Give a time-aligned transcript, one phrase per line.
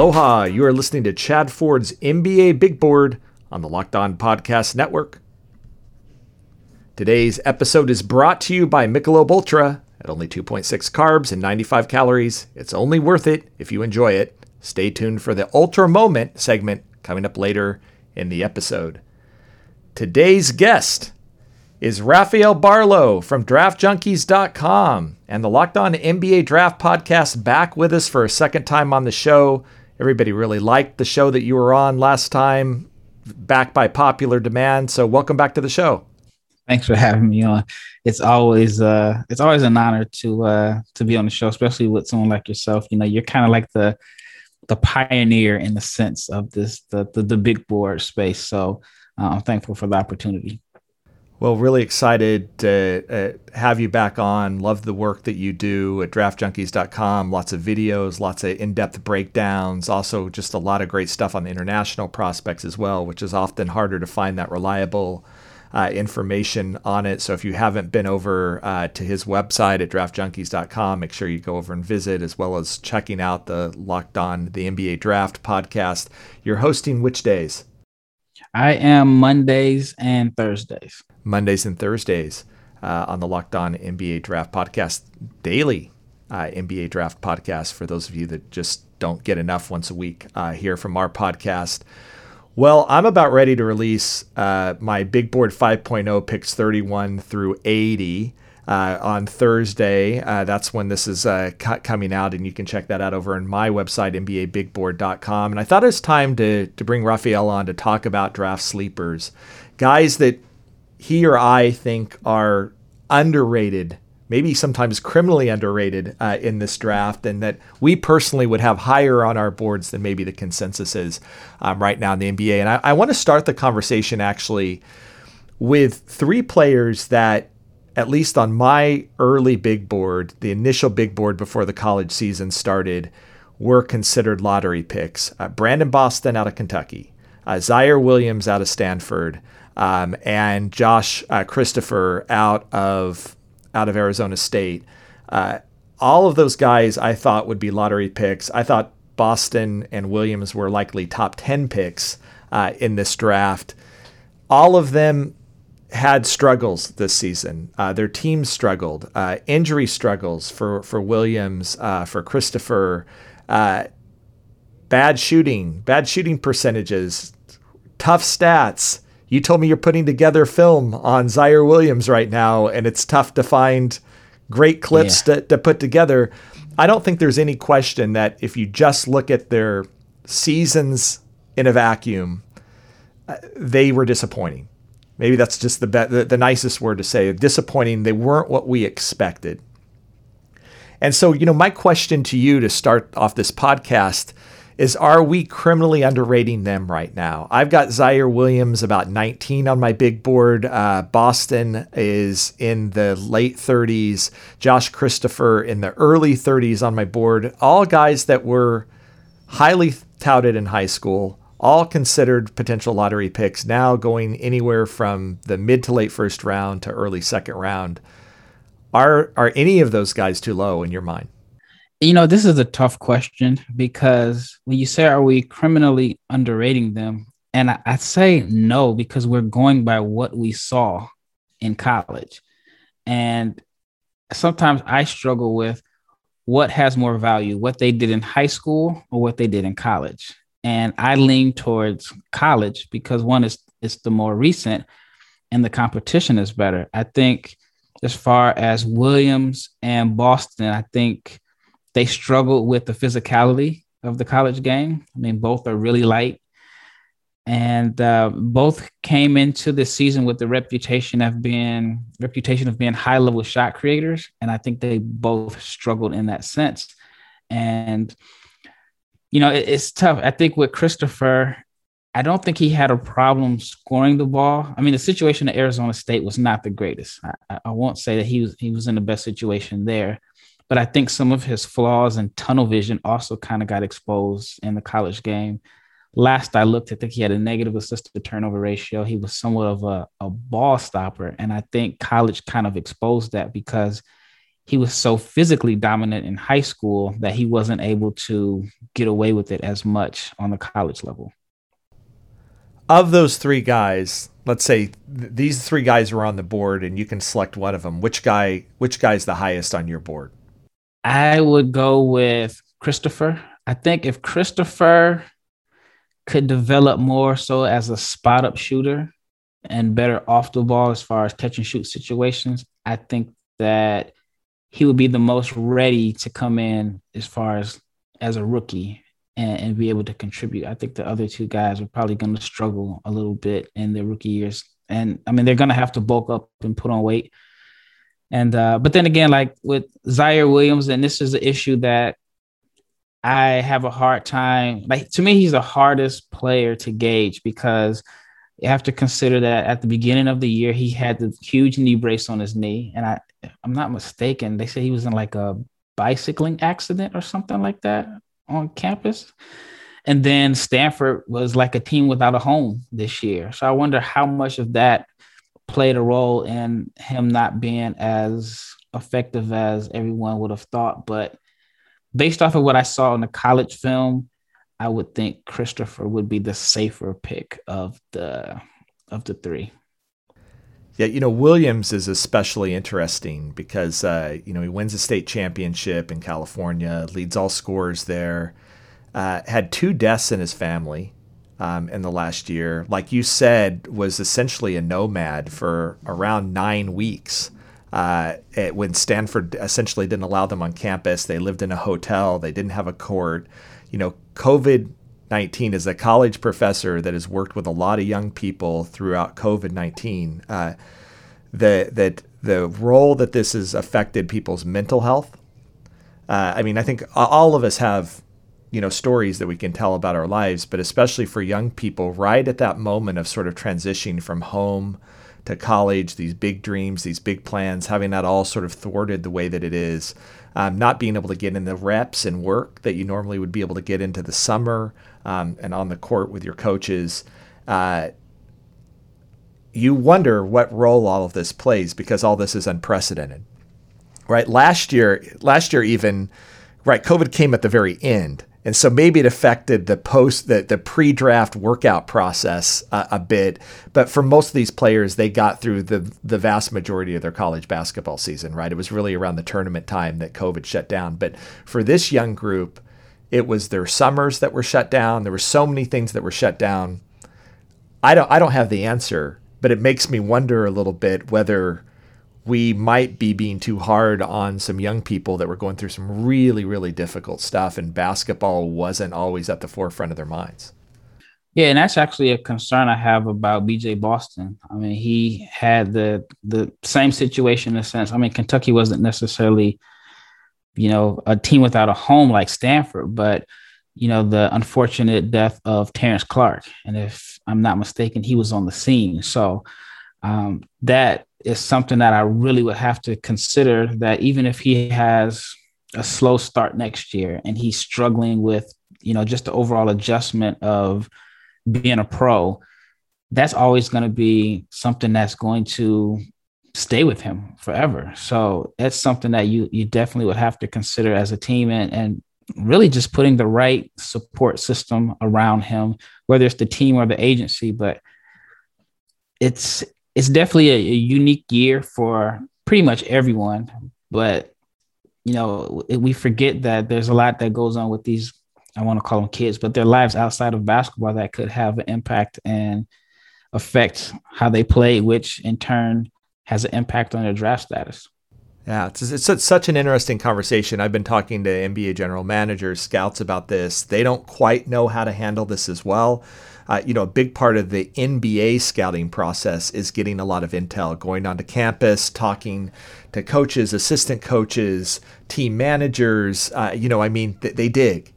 [0.00, 3.20] Aloha, you are listening to Chad Ford's NBA Big Board
[3.52, 5.20] on the Locked On Podcast Network.
[6.96, 9.82] Today's episode is brought to you by Michelob Ultra.
[10.00, 14.46] At only 2.6 carbs and 95 calories, it's only worth it if you enjoy it.
[14.60, 17.78] Stay tuned for the Ultra Moment segment coming up later
[18.16, 19.02] in the episode.
[19.94, 21.12] Today's guest
[21.78, 28.08] is Rafael Barlowe from DraftJunkies.com and the Locked On NBA Draft Podcast back with us
[28.08, 29.62] for a second time on the show.
[30.00, 32.90] Everybody really liked the show that you were on last time,
[33.26, 34.90] back by popular demand.
[34.90, 36.06] So welcome back to the show.
[36.66, 37.64] Thanks for having me on.
[38.06, 41.86] It's always uh it's always an honor to uh to be on the show, especially
[41.86, 42.86] with someone like yourself.
[42.90, 43.98] You know, you're kind of like the
[44.68, 48.38] the pioneer in the sense of this the the, the big board space.
[48.38, 48.80] So
[49.20, 50.60] uh, I'm thankful for the opportunity.
[51.40, 54.58] Well, really excited to uh, have you back on.
[54.58, 57.32] Love the work that you do at draftjunkies.com.
[57.32, 59.88] Lots of videos, lots of in depth breakdowns.
[59.88, 63.32] Also, just a lot of great stuff on the international prospects as well, which is
[63.32, 65.24] often harder to find that reliable
[65.72, 67.22] uh, information on it.
[67.22, 71.38] So, if you haven't been over uh, to his website at draftjunkies.com, make sure you
[71.38, 75.42] go over and visit, as well as checking out the Locked On, the NBA Draft
[75.42, 76.08] podcast.
[76.44, 77.64] You're hosting which days?
[78.52, 81.02] I am Mondays and Thursdays.
[81.30, 82.44] Mondays and Thursdays
[82.82, 85.02] uh, on the Locked On NBA Draft Podcast
[85.42, 85.92] daily
[86.30, 89.94] uh, NBA Draft Podcast for those of you that just don't get enough once a
[89.94, 91.80] week uh, here from our podcast.
[92.56, 98.34] Well, I'm about ready to release uh, my Big Board 5.0 picks 31 through 80.
[98.68, 100.20] Uh, on Thursday.
[100.20, 103.34] Uh, that's when this is uh, coming out, and you can check that out over
[103.34, 105.50] on my website, NBABigBoard.com.
[105.50, 108.62] And I thought it was time to, to bring Rafael on to talk about draft
[108.62, 109.32] sleepers,
[109.76, 110.38] guys that
[111.00, 112.74] he or I think are
[113.08, 113.96] underrated,
[114.28, 119.24] maybe sometimes criminally underrated uh, in this draft, and that we personally would have higher
[119.24, 121.18] on our boards than maybe the consensus is
[121.62, 122.60] um, right now in the NBA.
[122.60, 124.82] And I, I want to start the conversation actually
[125.58, 127.48] with three players that,
[127.96, 132.50] at least on my early big board, the initial big board before the college season
[132.50, 133.10] started,
[133.58, 135.34] were considered lottery picks.
[135.38, 137.14] Uh, Brandon Boston out of Kentucky,
[137.46, 139.40] uh, Ziaire Williams out of Stanford
[139.76, 143.36] um, and Josh uh, Christopher out of
[143.74, 144.84] out of Arizona State.
[145.28, 145.58] Uh,
[145.98, 148.50] all of those guys I thought would be lottery picks.
[148.50, 152.18] I thought Boston and Williams were likely top 10 picks
[152.50, 153.74] uh, in this draft.
[154.48, 155.34] All of them
[155.92, 157.70] had struggles this season.
[157.76, 163.06] Uh, their teams struggled, uh, injury struggles for, for Williams, uh, for Christopher,
[163.48, 163.92] bad
[165.18, 167.32] shooting, bad shooting percentages,
[167.98, 172.86] tough stats you told me you're putting together film on Ziaire Williams right now, and
[172.86, 173.98] it's tough to find
[174.50, 175.36] great clips yeah.
[175.36, 176.30] to, to put together.
[176.76, 179.84] I don't think there's any question that if you just look at their
[180.24, 181.20] seasons
[181.56, 182.42] in a vacuum,
[183.28, 184.68] uh, they were disappointing.
[185.16, 187.32] Maybe that's just the, be- the the nicest word to say.
[187.32, 188.02] Disappointing.
[188.02, 189.60] They weren't what we expected.
[191.00, 194.32] And so, you know, my question to you to start off this podcast
[194.80, 197.46] is are we criminally underrating them right now?
[197.50, 200.64] I've got Ziaire Williams about 19 on my big board.
[200.64, 204.30] Uh, Boston is in the late 30s.
[204.58, 207.54] Josh Christopher in the early 30s on my board.
[207.60, 208.86] All guys that were
[209.48, 215.58] highly touted in high school, all considered potential lottery picks, now going anywhere from the
[215.58, 218.00] mid to late first round to early second round.
[218.94, 221.28] Are are any of those guys too low in your mind?
[222.00, 226.94] You know, this is a tough question because when you say, are we criminally underrating
[226.94, 227.26] them?
[227.52, 231.08] And I, I say no, because we're going by what we saw
[231.60, 232.40] in college.
[233.04, 233.60] And
[234.32, 235.82] sometimes I struggle with
[236.46, 239.74] what has more value, what they did in high school or what they did in
[239.74, 240.34] college.
[240.64, 244.84] And I lean towards college because one is it's the more recent
[245.50, 246.88] and the competition is better.
[246.94, 247.56] I think
[248.02, 251.38] as far as Williams and Boston, I think
[251.94, 255.04] they struggled with the physicality of the college game.
[255.14, 256.40] I mean, both are really light.
[257.46, 262.92] And uh, both came into this season with the reputation of being reputation of being
[262.92, 266.94] high level shot creators, and I think they both struggled in that sense.
[267.48, 268.14] And
[269.32, 270.20] you know, it, it's tough.
[270.22, 271.56] I think with Christopher,
[272.14, 274.72] I don't think he had a problem scoring the ball.
[274.76, 277.20] I mean, the situation at Arizona State was not the greatest.
[277.48, 280.20] I, I won't say that he was he was in the best situation there,
[280.70, 284.60] but I think some of his flaws and tunnel vision also kind of got exposed
[284.62, 285.60] in the college game.
[286.14, 289.02] Last I looked, I think he had a negative assist to turnover ratio.
[289.02, 291.34] He was somewhat of a, a ball stopper.
[291.40, 294.00] And I think college kind of exposed that because
[294.64, 298.64] he was so physically dominant in high school that he wasn't able to
[298.94, 301.32] get away with it as much on the college level.
[302.88, 306.96] Of those three guys, let's say th- these three guys are on the board and
[306.96, 308.00] you can select one of them.
[308.00, 310.30] Which guy which guy's the highest on your board?
[311.04, 313.42] I would go with Christopher.
[313.66, 315.24] I think if Christopher
[316.26, 319.12] could develop more so as a spot up shooter
[319.64, 324.12] and better off the ball as far as catch and shoot situations, I think that
[324.70, 327.80] he would be the most ready to come in as far as
[328.20, 329.02] as a rookie
[329.36, 330.66] and, and be able to contribute.
[330.66, 333.92] I think the other two guys are probably going to struggle a little bit in
[333.92, 334.64] their rookie years.
[334.88, 337.32] And I mean, they're going to have to bulk up and put on weight.
[338.30, 342.16] And, uh, but then again, like with Ziaire Williams, and this is an issue that
[343.22, 344.84] I have a hard time.
[344.86, 348.02] Like to me, he's the hardest player to gauge because
[348.58, 351.78] you have to consider that at the beginning of the year he had the huge
[351.78, 353.18] knee brace on his knee, and I,
[353.64, 354.56] I'm not mistaken.
[354.56, 355.58] They say he was in like a
[355.96, 358.08] bicycling accident or something like that
[358.48, 359.32] on campus.
[360.06, 363.52] And then Stanford was like a team without a home this year.
[363.52, 365.06] So I wonder how much of that
[365.72, 371.06] played a role in him not being as effective as everyone would have thought.
[371.06, 371.36] But
[372.14, 374.28] based off of what I saw in the college film,
[374.78, 378.60] I would think Christopher would be the safer pick of the
[379.08, 379.72] of the three.
[380.96, 385.26] Yeah, you know Williams is especially interesting because uh, you know he wins a state
[385.26, 388.54] championship in California, leads all scorers there.
[389.14, 391.12] Uh, had two deaths in his family
[391.60, 392.86] um, in the last year.
[392.88, 397.52] Like you said, was essentially a nomad for around nine weeks.
[397.92, 402.38] Uh, it, when Stanford essentially didn't allow them on campus, they lived in a hotel.
[402.38, 403.46] They didn't have a court.
[403.90, 404.90] You know, COVID
[405.30, 409.36] 19 is a college professor that has worked with a lot of young people throughout
[409.36, 410.42] COVID 19.
[410.48, 410.74] Uh,
[411.52, 415.36] that that the role that this has affected people's mental health.
[416.28, 418.22] Uh, I mean, I think all of us have,
[418.70, 422.12] you know, stories that we can tell about our lives, but especially for young people,
[422.12, 424.98] right at that moment of sort of transitioning from home
[425.44, 429.30] to college, these big dreams, these big plans, having that all sort of thwarted the
[429.30, 430.14] way that it is,
[430.54, 433.52] um, not being able to get in the reps and work that you normally would
[433.52, 434.94] be able to get into the summer
[435.24, 437.24] um, and on the court with your coaches.
[437.66, 438.08] Uh,
[439.72, 443.44] you wonder what role all of this plays because all this is unprecedented.
[444.28, 444.48] Right?
[444.48, 446.30] Last year, last year even,
[446.84, 448.44] right, COVID came at the very end.
[448.64, 453.58] And so maybe it affected the post the, the pre-draft workout process uh, a bit,
[453.94, 457.32] but for most of these players, they got through the the vast majority of their
[457.32, 458.54] college basketball season.
[458.54, 461.16] Right, it was really around the tournament time that COVID shut down.
[461.16, 462.80] But for this young group,
[463.30, 465.22] it was their summers that were shut down.
[465.22, 467.00] There were so many things that were shut down.
[468.02, 471.30] I don't I don't have the answer, but it makes me wonder a little bit
[471.30, 471.82] whether
[472.50, 476.24] we might be being too hard on some young people that were going through some
[476.24, 480.72] really really difficult stuff and basketball wasn't always at the forefront of their minds.
[481.54, 484.58] Yeah, and that's actually a concern I have about BJ Boston.
[484.70, 488.12] I mean, he had the the same situation in a sense.
[488.12, 489.80] I mean, Kentucky wasn't necessarily
[490.76, 493.46] you know, a team without a home like Stanford, but
[493.94, 498.52] you know, the unfortunate death of Terrence Clark, And if I'm not mistaken, he was
[498.52, 499.22] on the scene.
[499.22, 499.64] So
[500.22, 504.88] um, that is something that I really would have to consider that even if he
[504.90, 505.46] has
[505.94, 510.62] a slow start next year and he's struggling with, you know, just the overall adjustment
[510.62, 511.08] of
[511.70, 512.60] being a pro,
[513.30, 516.20] that's always going to be something that's going to
[516.74, 518.12] stay with him forever.
[518.16, 521.92] So that's something that you you definitely would have to consider as a team and
[521.92, 522.22] and
[522.56, 527.22] really just putting the right support system around him, whether it's the team or the
[527.22, 527.70] agency.
[527.70, 528.00] But
[529.40, 533.70] it's it's definitely a, a unique year for pretty much everyone.
[534.10, 534.54] But
[535.24, 538.32] you know, we forget that there's a lot that goes on with these.
[538.76, 541.78] I want to call them kids, but their lives outside of basketball that could have
[541.78, 542.86] an impact and
[543.52, 546.10] affect how they play, which in turn
[546.44, 548.08] has an impact on their draft status.
[548.66, 550.80] Yeah, it's, it's such an interesting conversation.
[550.80, 553.82] I've been talking to NBA general managers, scouts about this.
[553.82, 556.22] They don't quite know how to handle this as well.
[556.70, 560.44] Uh, you know, a big part of the NBA scouting process is getting a lot
[560.44, 562.70] of intel, going onto campus, talking
[563.10, 566.52] to coaches, assistant coaches, team managers.
[566.54, 568.12] Uh, you know, I mean, th- they dig.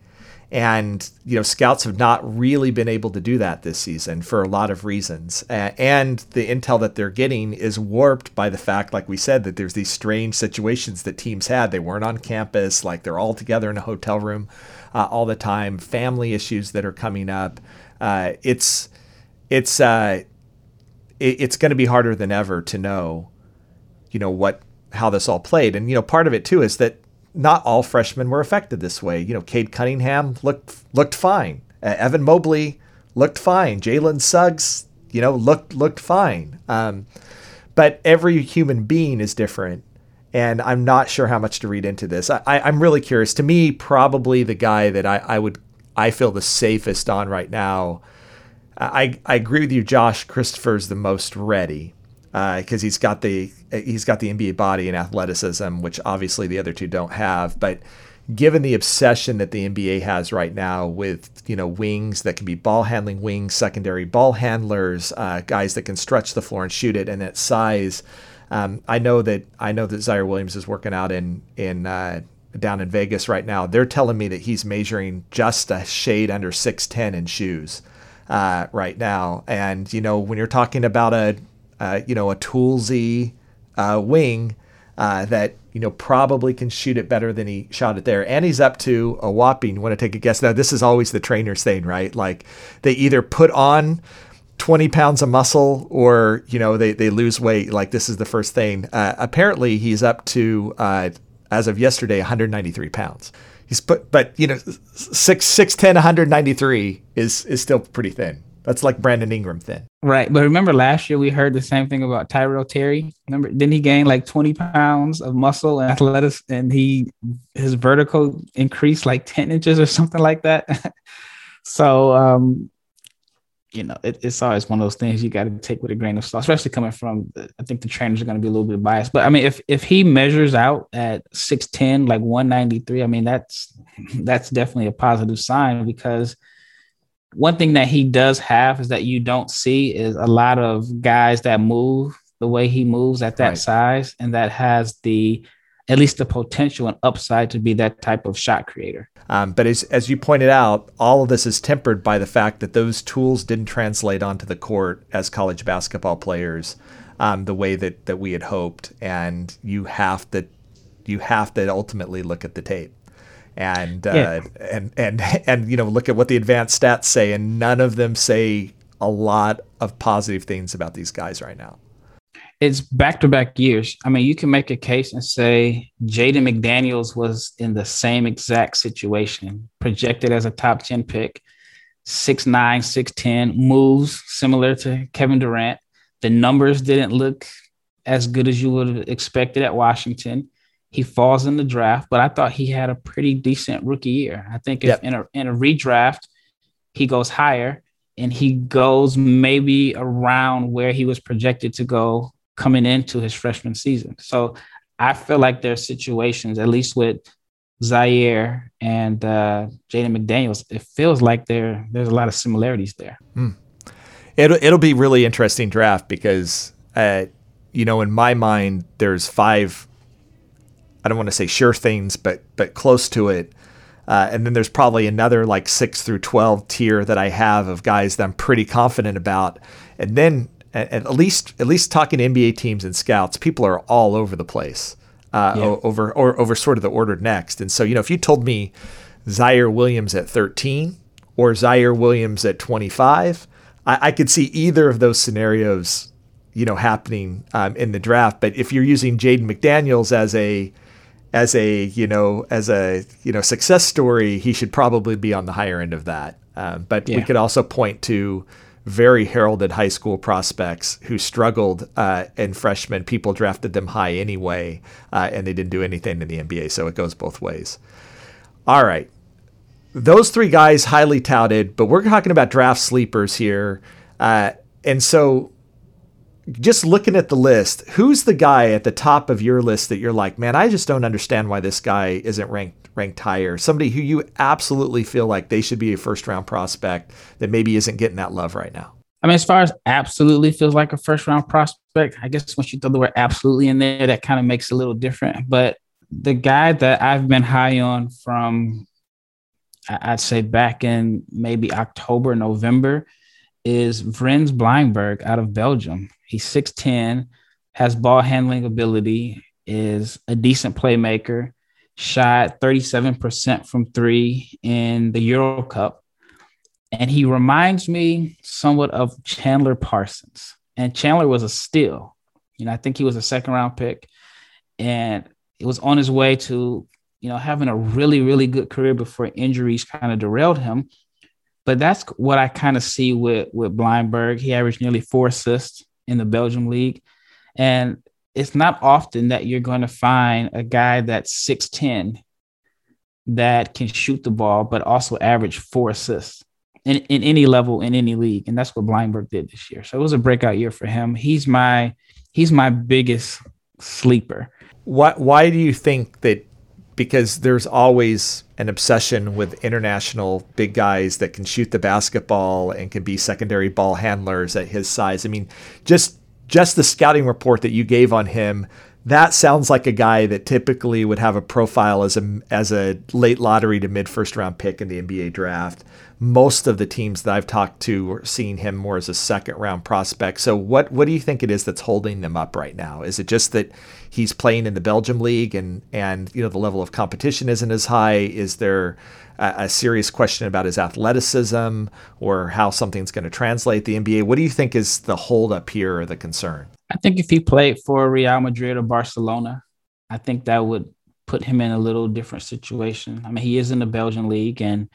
[0.51, 4.43] And, you know, scouts have not really been able to do that this season for
[4.43, 5.43] a lot of reasons.
[5.49, 9.55] and the intel that they're getting is warped by the fact, like we said, that
[9.55, 11.71] there's these strange situations that teams had.
[11.71, 14.47] They weren't on campus, like they're all together in a hotel room
[14.93, 17.59] uh, all the time, family issues that are coming up.
[18.01, 18.89] Uh, it's,
[19.49, 20.23] it's, uh,
[21.19, 23.29] it, it's going to be harder than ever to know,
[24.11, 24.61] you know, what
[24.93, 25.75] how this all played.
[25.75, 26.97] And you know, part of it too is that
[27.33, 29.19] not all freshmen were affected this way.
[29.19, 31.61] You know, Cade Cunningham looked looked fine.
[31.81, 32.79] Uh, Evan Mobley
[33.15, 33.79] looked fine.
[33.81, 36.59] Jalen Suggs, you know, looked looked fine.
[36.67, 37.07] Um,
[37.75, 39.83] but every human being is different,
[40.31, 42.29] and I'm not sure how much to read into this.
[42.29, 43.33] I, am really curious.
[43.35, 45.57] To me, probably the guy that I, I would
[45.95, 48.01] I feel the safest on right now.
[48.77, 50.23] I I agree with you, Josh.
[50.23, 51.93] Christopher's the most ready
[52.31, 56.57] because uh, he's got the he's got the NBA body and athleticism, which obviously the
[56.57, 57.59] other two don't have.
[57.59, 57.79] But
[58.33, 62.45] given the obsession that the NBA has right now with you know wings that can
[62.45, 66.71] be ball handling wings, secondary ball handlers, uh, guys that can stretch the floor and
[66.71, 68.01] shoot it, and at size,
[68.49, 72.21] um, I know that I know that Ziaire Williams is working out in in uh,
[72.57, 73.65] down in Vegas right now.
[73.65, 77.81] They're telling me that he's measuring just a shade under six ten in shoes.
[78.29, 81.35] Uh, right now, and you know when you're talking about a
[81.83, 83.33] uh, you know, a toolsy
[83.75, 84.55] uh, wing
[84.97, 88.25] uh, that you know probably can shoot it better than he shot it there.
[88.27, 89.81] And he's up to a whopping.
[89.81, 90.41] Want to take a guess?
[90.41, 92.15] Now this is always the trainer's thing, right?
[92.15, 92.45] Like
[92.83, 94.01] they either put on
[94.59, 98.23] 20 pounds of muscle or you know they, they lose weight like this is the
[98.23, 101.09] first thing uh, apparently he's up to uh,
[101.53, 103.31] as of yesterday 193 pounds
[103.65, 108.81] he's put but you know 6 6 10 193 is is still pretty thin that's
[108.81, 109.85] like Brandon Ingram thin.
[110.01, 110.31] Right.
[110.31, 113.13] But remember last year we heard the same thing about Tyrell Terry.
[113.27, 117.11] Remember, didn't he gain like 20 pounds of muscle and athletics and he
[117.53, 120.93] his vertical increased like 10 inches or something like that?
[121.63, 122.69] so um
[123.73, 125.95] you know, it, it's always one of those things you got to take with a
[125.95, 127.33] grain of salt, especially coming from.
[127.35, 129.45] I think the trainers are going to be a little bit biased, but I mean,
[129.45, 133.73] if if he measures out at six ten, like one ninety three, I mean, that's
[134.15, 136.35] that's definitely a positive sign because
[137.33, 141.01] one thing that he does have is that you don't see is a lot of
[141.01, 143.57] guys that move the way he moves at that right.
[143.57, 145.45] size and that has the
[145.87, 149.09] at least the potential and upside to be that type of shot creator.
[149.29, 152.59] Um, but as, as you pointed out, all of this is tempered by the fact
[152.59, 156.75] that those tools didn't translate onto the court as college basketball players
[157.19, 158.91] um, the way that, that we had hoped.
[159.01, 160.45] And you have to
[161.05, 162.93] you have to ultimately look at the tape
[163.55, 164.41] and uh, yeah.
[164.71, 167.95] and and and you know look at what the advanced stats say, and none of
[167.95, 171.77] them say a lot of positive things about these guys right now.
[172.63, 173.97] It's back to back years.
[174.05, 178.25] I mean, you can make a case and say Jaden McDaniels was in the same
[178.25, 181.41] exact situation, projected as a top 10 pick,
[182.05, 185.79] 6'9, 6'10, moves similar to Kevin Durant.
[186.21, 187.45] The numbers didn't look
[188.05, 190.49] as good as you would have expected at Washington
[190.93, 194.47] he falls in the draft, but I thought he had a pretty decent rookie year.
[194.53, 195.03] I think if yep.
[195.03, 196.27] in a in a redraft,
[196.93, 197.81] he goes higher
[198.15, 203.75] and he goes maybe around where he was projected to go coming into his freshman
[203.75, 204.15] season.
[204.19, 204.55] So
[204.99, 207.17] I feel like there are situations, at least with
[207.83, 213.17] Ziaire and uh, Jaden McDaniels, it feels like there there's a lot of similarities there.
[213.35, 213.55] Mm.
[214.37, 217.25] It'll it'll be really interesting draft because uh,
[217.71, 219.87] you know in my mind there's five
[221.03, 223.53] I don't want to say sure things, but but close to it.
[224.05, 227.83] Uh, and then there's probably another like six through twelve tier that I have of
[227.83, 229.59] guys that I'm pretty confident about.
[229.97, 234.15] And then at, least at least talking to NBA teams and scouts, people are all
[234.15, 234.95] over the place
[235.31, 235.63] uh, yeah.
[235.83, 237.61] over or over sort of the ordered next.
[237.61, 238.71] And so you know if you told me
[239.27, 240.97] Ziaire Williams at 13
[241.37, 243.47] or Ziaire Williams at 25,
[243.85, 246.11] I, I could see either of those scenarios
[246.53, 248.41] you know happening um, in the draft.
[248.41, 250.71] But if you're using Jaden McDaniels as a
[251.33, 255.45] as a you know as a you know success story, he should probably be on
[255.45, 256.37] the higher end of that.
[256.55, 257.17] Um, but yeah.
[257.17, 258.45] we could also point to
[258.85, 263.03] very heralded high school prospects who struggled uh, in freshmen.
[263.03, 266.71] People drafted them high anyway, uh, and they didn't do anything in the NBA.
[266.71, 267.79] So it goes both ways.
[268.67, 269.09] All right,
[269.93, 273.81] those three guys highly touted, but we're talking about draft sleepers here,
[274.19, 274.51] uh,
[274.83, 275.52] and so
[276.51, 279.97] just looking at the list, who's the guy at the top of your list that
[279.97, 283.57] you're like, man, I just don't understand why this guy isn't ranked ranked higher?
[283.57, 287.75] Somebody who you absolutely feel like they should be a first round prospect that maybe
[287.75, 288.93] isn't getting that love right now.
[289.21, 292.73] I mean, as far as absolutely feels like a first round prospect, I guess once
[292.73, 295.49] you throw the word absolutely in there, that kind of makes it a little different.
[295.49, 295.77] But
[296.11, 298.85] the guy that I've been high on from,
[299.89, 303.07] I'd say back in maybe October, November,
[303.65, 306.09] is Vrenz Bleijenbergh out of Belgium.
[306.25, 307.27] He's 6'10,
[307.73, 311.53] has ball handling ability, is a decent playmaker,
[311.95, 316.03] shot 37% from three in the Euro Cup.
[316.91, 320.55] And he reminds me somewhat of Chandler Parsons.
[320.77, 322.15] And Chandler was a steal.
[322.57, 324.07] You know, I think he was a second round pick.
[324.79, 325.27] and
[325.59, 326.87] it was on his way to,
[327.21, 330.89] you know, having a really, really good career before injuries kind of derailed him.
[331.65, 334.39] But that's what I kind of see with with Bleijenbergh.
[334.39, 337.01] He averaged nearly four assists in the Belgium league,
[337.55, 338.03] and
[338.35, 342.23] it's not often that you're going to find a guy that's 6'10
[343.27, 346.43] that can shoot the ball, but also average four assists
[346.85, 348.47] in, in any level in any league.
[348.47, 349.83] And that's what Bleijenbergh did this year.
[349.83, 351.15] So it was a breakout year for him.
[351.15, 351.95] He's my
[352.31, 353.41] he's my biggest
[353.79, 354.49] sleeper.
[354.83, 356.45] Why why do you think that
[356.95, 362.91] because there's always an obsession with international big guys that can shoot the basketball and
[362.91, 365.25] can be secondary ball handlers at his size.
[365.25, 365.47] I mean,
[365.85, 368.67] just just the scouting report that you gave on him
[369.05, 372.99] that sounds like a guy that typically would have a profile as a as a
[373.11, 375.83] late lottery to mid first round pick in the NBA draft.
[376.19, 379.57] Most of the teams that I've talked to are seeing him more as a second
[379.57, 380.39] round prospect.
[380.39, 383.01] So what what do you think it is that's holding them up right now?
[383.01, 383.71] Is it just that
[384.13, 387.71] he's playing in the Belgium league and and you know the level of competition isn't
[387.71, 388.17] as high?
[388.17, 388.95] Is there
[389.39, 391.85] a, a serious question about his athleticism
[392.19, 394.23] or how something's going to translate the NBA?
[394.23, 396.67] What do you think is the holdup here or the concern?
[396.91, 399.63] I think if he played for Real Madrid or Barcelona,
[400.11, 400.93] I think that would
[401.25, 403.23] put him in a little different situation.
[403.25, 404.89] I mean, he is in the Belgian league and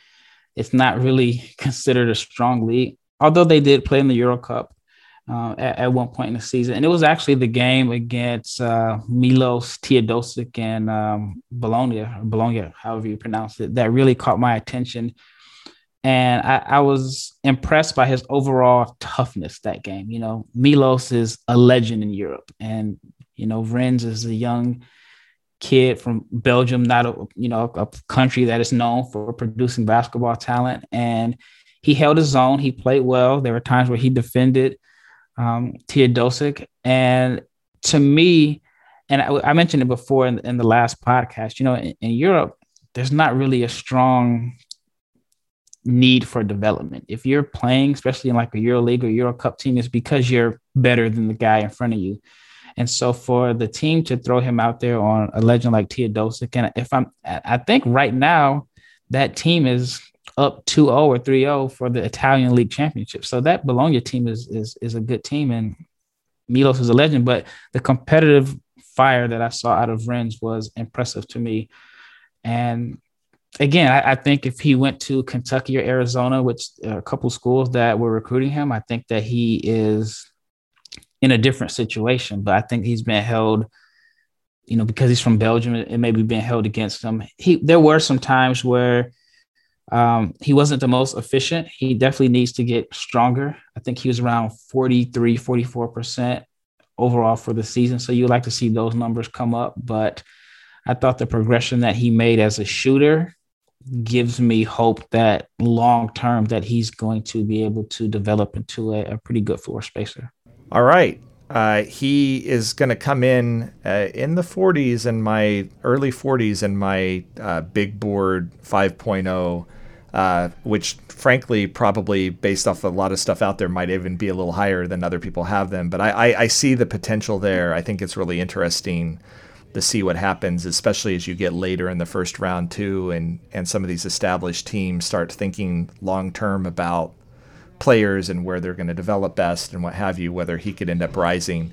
[0.55, 4.73] it's not really considered a strong league, although they did play in the Euro Cup
[5.31, 6.75] uh, at, at, one point in the season.
[6.75, 13.09] And it was actually the game against uh, Milos Teodosic and um, Bologna, Bologna, however
[13.09, 15.15] you pronounce it, that really caught my attention
[16.05, 20.11] and I, I, was impressed by his overall toughness that game.
[20.11, 22.99] You know, Milos is a legend in Europe, and
[23.37, 24.85] you know, Rennes is a young
[25.61, 30.37] kid from Belgium, not a you know a country that is known for producing basketball
[30.37, 30.85] talent.
[30.93, 31.37] And
[31.83, 32.59] he held his own.
[32.59, 33.41] He played well.
[33.41, 34.79] There were times where he defended
[35.39, 37.43] um, Teodosic, and
[37.83, 38.61] to me,
[39.09, 41.59] and I, I mentioned it before in, in, the last podcast.
[41.59, 42.59] You know, in, in Europe,
[42.95, 44.59] there's not really a strong
[45.85, 47.07] need for development.
[47.09, 50.31] If you're playing, especially in like a Euro League or Euro Cup team, it's because
[50.31, 52.21] you're better than the guy in front of you.
[52.77, 56.09] And so for the team to throw him out there on a legend like Tia
[56.09, 58.69] Teodosic, and if I'm, I think right now
[59.11, 60.01] that team is
[60.37, 63.25] up 2-0 or 3-0 for the Italian League Championship.
[63.25, 65.77] So that Bologna team is is is a good team, and
[66.49, 67.25] Milos is a legend.
[67.25, 68.55] But the competitive
[68.95, 71.69] fire that I saw out of Rennes was impressive to me.
[72.45, 72.99] And
[73.61, 77.71] again, I, I, think if he went to Kentucky or Arizona, which a couple schools
[77.73, 80.29] that were recruiting him, I think that he is
[81.21, 82.43] in a different situation.
[82.43, 83.67] But I think he's been held,
[84.65, 87.23] you know, because he's from Belgium, it, it may be being held against him.
[87.37, 89.13] He there were some times where
[89.91, 91.69] um, he wasn't the most efficient.
[91.69, 93.57] He definitely needs to get stronger.
[93.77, 96.45] I think he was around 43, 44%
[96.99, 97.99] overall for the season.
[97.99, 99.75] So you like to see those numbers come up.
[99.77, 100.23] But
[100.87, 103.37] I thought the progression that he made as a shooter
[104.03, 108.95] gives me hope that long term that he's going to be able to develop into
[108.95, 110.33] a, a pretty good floor spacer.
[110.71, 111.21] All right.
[111.51, 116.63] Uh, he is going to come in uh, in the 40s and my early 40s
[116.63, 119.67] in my uh, big board 5.0,
[120.19, 124.27] uh, which frankly, probably based off a lot of stuff out there, might even be
[124.27, 125.89] a little higher than other people have them.
[125.89, 127.73] But I, I, I see the potential there.
[127.73, 129.21] I think it's really interesting
[129.75, 133.39] to see what happens, especially as you get later in the first round too, and
[133.53, 137.13] and some of these established teams start thinking long term about
[137.79, 140.91] players and where they're going to develop best and what have you, whether he could
[140.91, 141.73] end up rising.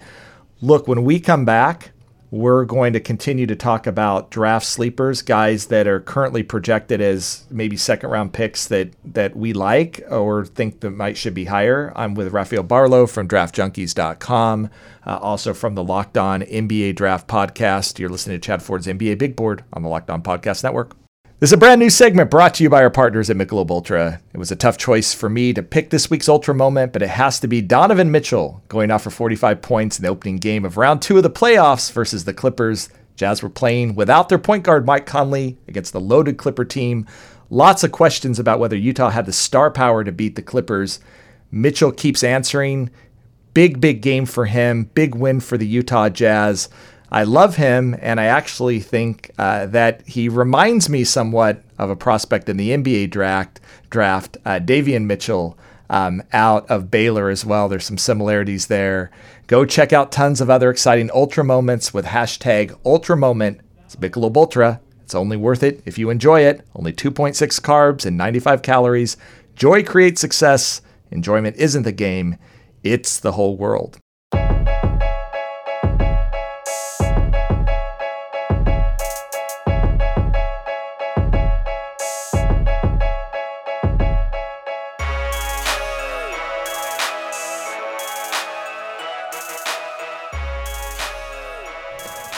[0.62, 1.94] Look, when we come back,
[2.36, 7.46] we're going to continue to talk about draft sleepers, guys that are currently projected as
[7.50, 11.94] maybe second round picks that that we like or think that might should be higher.
[11.96, 14.70] I'm with Rafael Barlowe from draftjunkies.com,
[15.06, 18.00] uh, also from the Locked On NBA Draft Podcast.
[18.00, 20.94] You're listening to Chad Ford's NBA Big Board on the Locked On Podcast Network.
[21.38, 24.22] This is a brand new segment brought to you by our partners at Michelob Ultra.
[24.34, 27.10] It was a tough choice for me to pick this week's Ultra moment, but it
[27.10, 30.78] has to be Donovan Mitchell going off for 45 points in the opening game of
[30.78, 32.88] round two of the playoffs versus the Clippers.
[33.18, 37.06] Jazz were playing without their point guard Mike Conley against the loaded Clipper team.
[37.50, 41.02] Lots of questions about whether Utah had the star power to beat the Clippers.
[41.52, 42.92] Mitchell keeps answering.
[43.54, 44.90] Big, big game for him.
[44.94, 46.70] Big win for the Utah Jazz.
[47.16, 51.96] I love him, and I actually think uh, that he reminds me somewhat of a
[51.96, 53.62] prospect in the NBA draft.
[53.90, 55.58] Draft uh, Davion Mitchell
[55.90, 57.70] um, out of Baylor as well.
[57.70, 59.12] There's some similarities there.
[59.48, 63.62] Go check out tons of other exciting Ultra moments with hashtag Ultra Moment.
[63.86, 64.82] It's Michelob Ultra.
[65.02, 66.68] It's only worth it if you enjoy it.
[66.76, 69.16] Only 2.6 carbs and 95 calories.
[69.56, 70.82] Joy creates success.
[71.12, 72.36] Enjoyment isn't the game;
[72.84, 74.02] it's the whole world.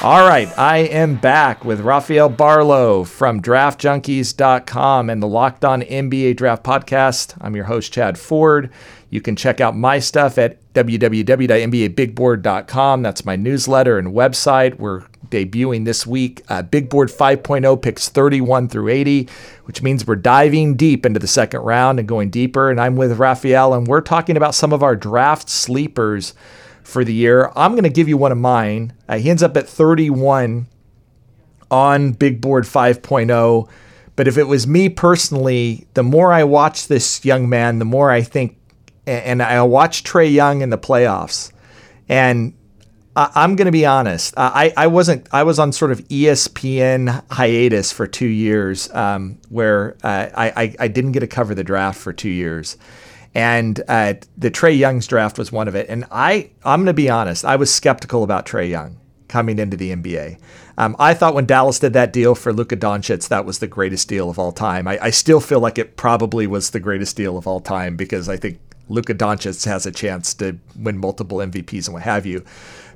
[0.03, 6.37] All right, I am back with Rafael Barlowe from draftjunkies.com and the Locked On NBA
[6.37, 7.35] Draft Podcast.
[7.41, 8.69] I'm your host, Chad Ford.
[9.09, 13.01] You can check out my stuff at www.nbabigboard.com.
[13.01, 14.77] That's my newsletter and website.
[14.77, 16.43] We're debuting this week.
[16.47, 19.27] Uh, Big Board 5.0 picks 31 through 80,
[19.63, 22.69] which means we're diving deep into the second round and going deeper.
[22.69, 26.35] And I'm with Rafael, and we're talking about some of our draft sleepers
[26.87, 27.51] for the year.
[27.53, 28.93] I'm going to give you one of mine.
[29.09, 30.67] Uh, he ends up at 31
[31.69, 33.69] on Big Board 5.0.
[34.15, 38.09] But if it was me personally, the more I watch this young man, the more
[38.09, 38.57] I think,
[39.05, 41.51] and I watch Trae Young in the playoffs,
[42.09, 42.53] and
[43.15, 44.33] I'm going to be honest.
[44.35, 45.27] I, I wasn't.
[45.31, 50.87] I was on sort of ESPN hiatus for two years, um, where uh, I, I
[50.87, 52.75] didn't get to cover the draft for two years,
[53.33, 55.87] and uh, the Trae Young's draft was one of it.
[55.89, 59.77] And I, I'm going to be honest, I was skeptical about Trae Young coming into
[59.77, 60.39] the NBA.
[60.77, 64.07] Um, I thought when Dallas did that deal for Luka Doncic, that was the greatest
[64.07, 64.87] deal of all time.
[64.87, 68.29] I, I still feel like it probably was the greatest deal of all time because
[68.29, 68.59] I think
[68.89, 72.45] Luka Doncic has a chance to win multiple MVPs and what have you.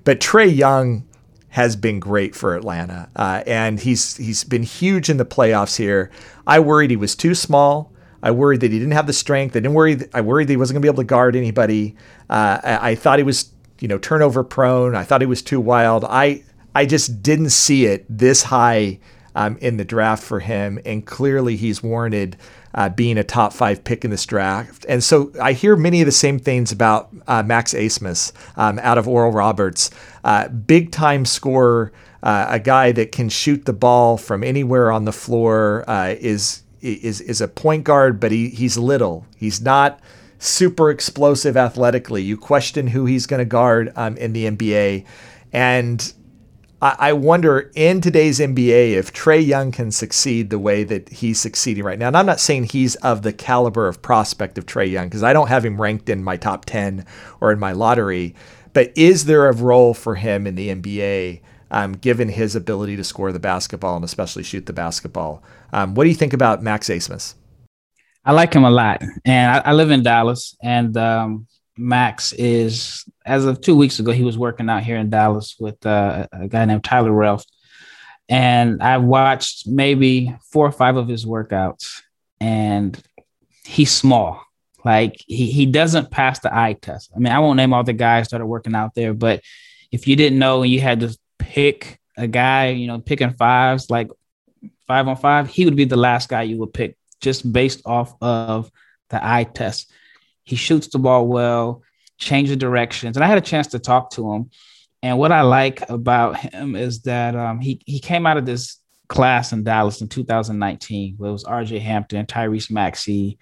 [0.03, 1.07] But Trae Young
[1.49, 6.09] has been great for Atlanta, uh, and he's he's been huge in the playoffs here.
[6.47, 7.91] I worried he was too small.
[8.23, 9.55] I worried that he didn't have the strength.
[9.55, 9.99] I didn't worry.
[10.13, 11.95] I worried that he wasn't going to be able to guard anybody.
[12.29, 14.95] Uh, I, I, thought he was, you know, turnover prone.
[14.95, 16.05] I thought he was too wild.
[16.05, 18.99] I I just didn't see it this high
[19.35, 22.37] um, in the draft for him, and clearly he's warranted
[22.73, 24.85] uh, being a top five pick in this draft.
[24.87, 28.97] And so I hear many of the same things about uh, Max Abmas um, out
[28.97, 29.89] of Oral Roberts,
[30.23, 31.91] uh, big time scorer.
[32.23, 36.61] Uh, a guy that can shoot the ball from anywhere on the floor uh, is
[36.81, 39.25] is is a point guard, but he he's little.
[39.37, 39.99] He's not
[40.39, 42.23] super explosive athletically.
[42.23, 45.05] You question who he's going to guard um, in the NBA,
[45.53, 46.13] and
[46.81, 51.39] I, I wonder in today's NBA if Trae Young can succeed the way that he's
[51.39, 52.07] succeeding right now.
[52.07, 55.33] And I'm not saying he's of the caliber of prospect of Trae Young because I
[55.33, 57.05] don't have him ranked in my top ten
[57.39, 58.35] or in my lottery.
[58.73, 61.41] But is there a role for him in the NBA?
[61.71, 65.41] Um, given his ability to score the basketball and especially shoot the basketball.
[65.73, 67.33] Um, what do you think about Max Abmas?
[68.23, 73.03] I like him a lot, and I, I live in Dallas, and um, Max is
[73.25, 76.47] as of two weeks ago he was working out here in Dallas with uh, a
[76.47, 77.43] guy named Tyler Relf,
[78.29, 82.01] and I watched maybe four or five of his workouts,
[82.39, 83.01] and
[83.63, 84.43] he's small.
[84.85, 87.11] Like he he doesn't pass the eye test.
[87.15, 89.41] I mean, I won't name all the guys that are working out there, but
[89.91, 91.17] if you didn't know and you had to
[91.51, 94.09] pick a guy, you know, picking fives like
[94.87, 98.15] five on five, he would be the last guy you would pick just based off
[98.21, 98.71] of
[99.09, 99.91] the eye test.
[100.43, 101.83] He shoots the ball well,
[102.17, 103.17] changes directions.
[103.17, 104.49] And I had a chance to talk to him.
[105.03, 108.77] And what I like about him is that um, he, he came out of this
[109.09, 113.39] class in Dallas in 2019, where it was RJ Hampton, Tyrese Maxey.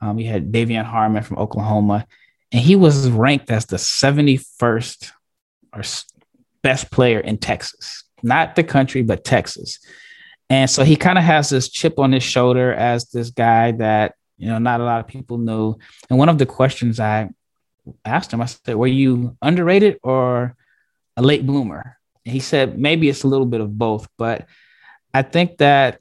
[0.00, 2.06] Um, you had De'Vion Harmon from Oklahoma.
[2.52, 5.10] And he was ranked as the 71st
[5.74, 5.82] or
[6.62, 9.78] best player in Texas, not the country, but Texas.
[10.48, 14.14] And so he kind of has this chip on his shoulder as this guy that,
[14.36, 15.78] you know, not a lot of people know.
[16.08, 17.30] And one of the questions I
[18.04, 20.56] asked him, I said, Were you underrated or
[21.16, 21.96] a late bloomer?
[22.26, 24.46] And he said, Maybe it's a little bit of both, but
[25.14, 26.00] I think that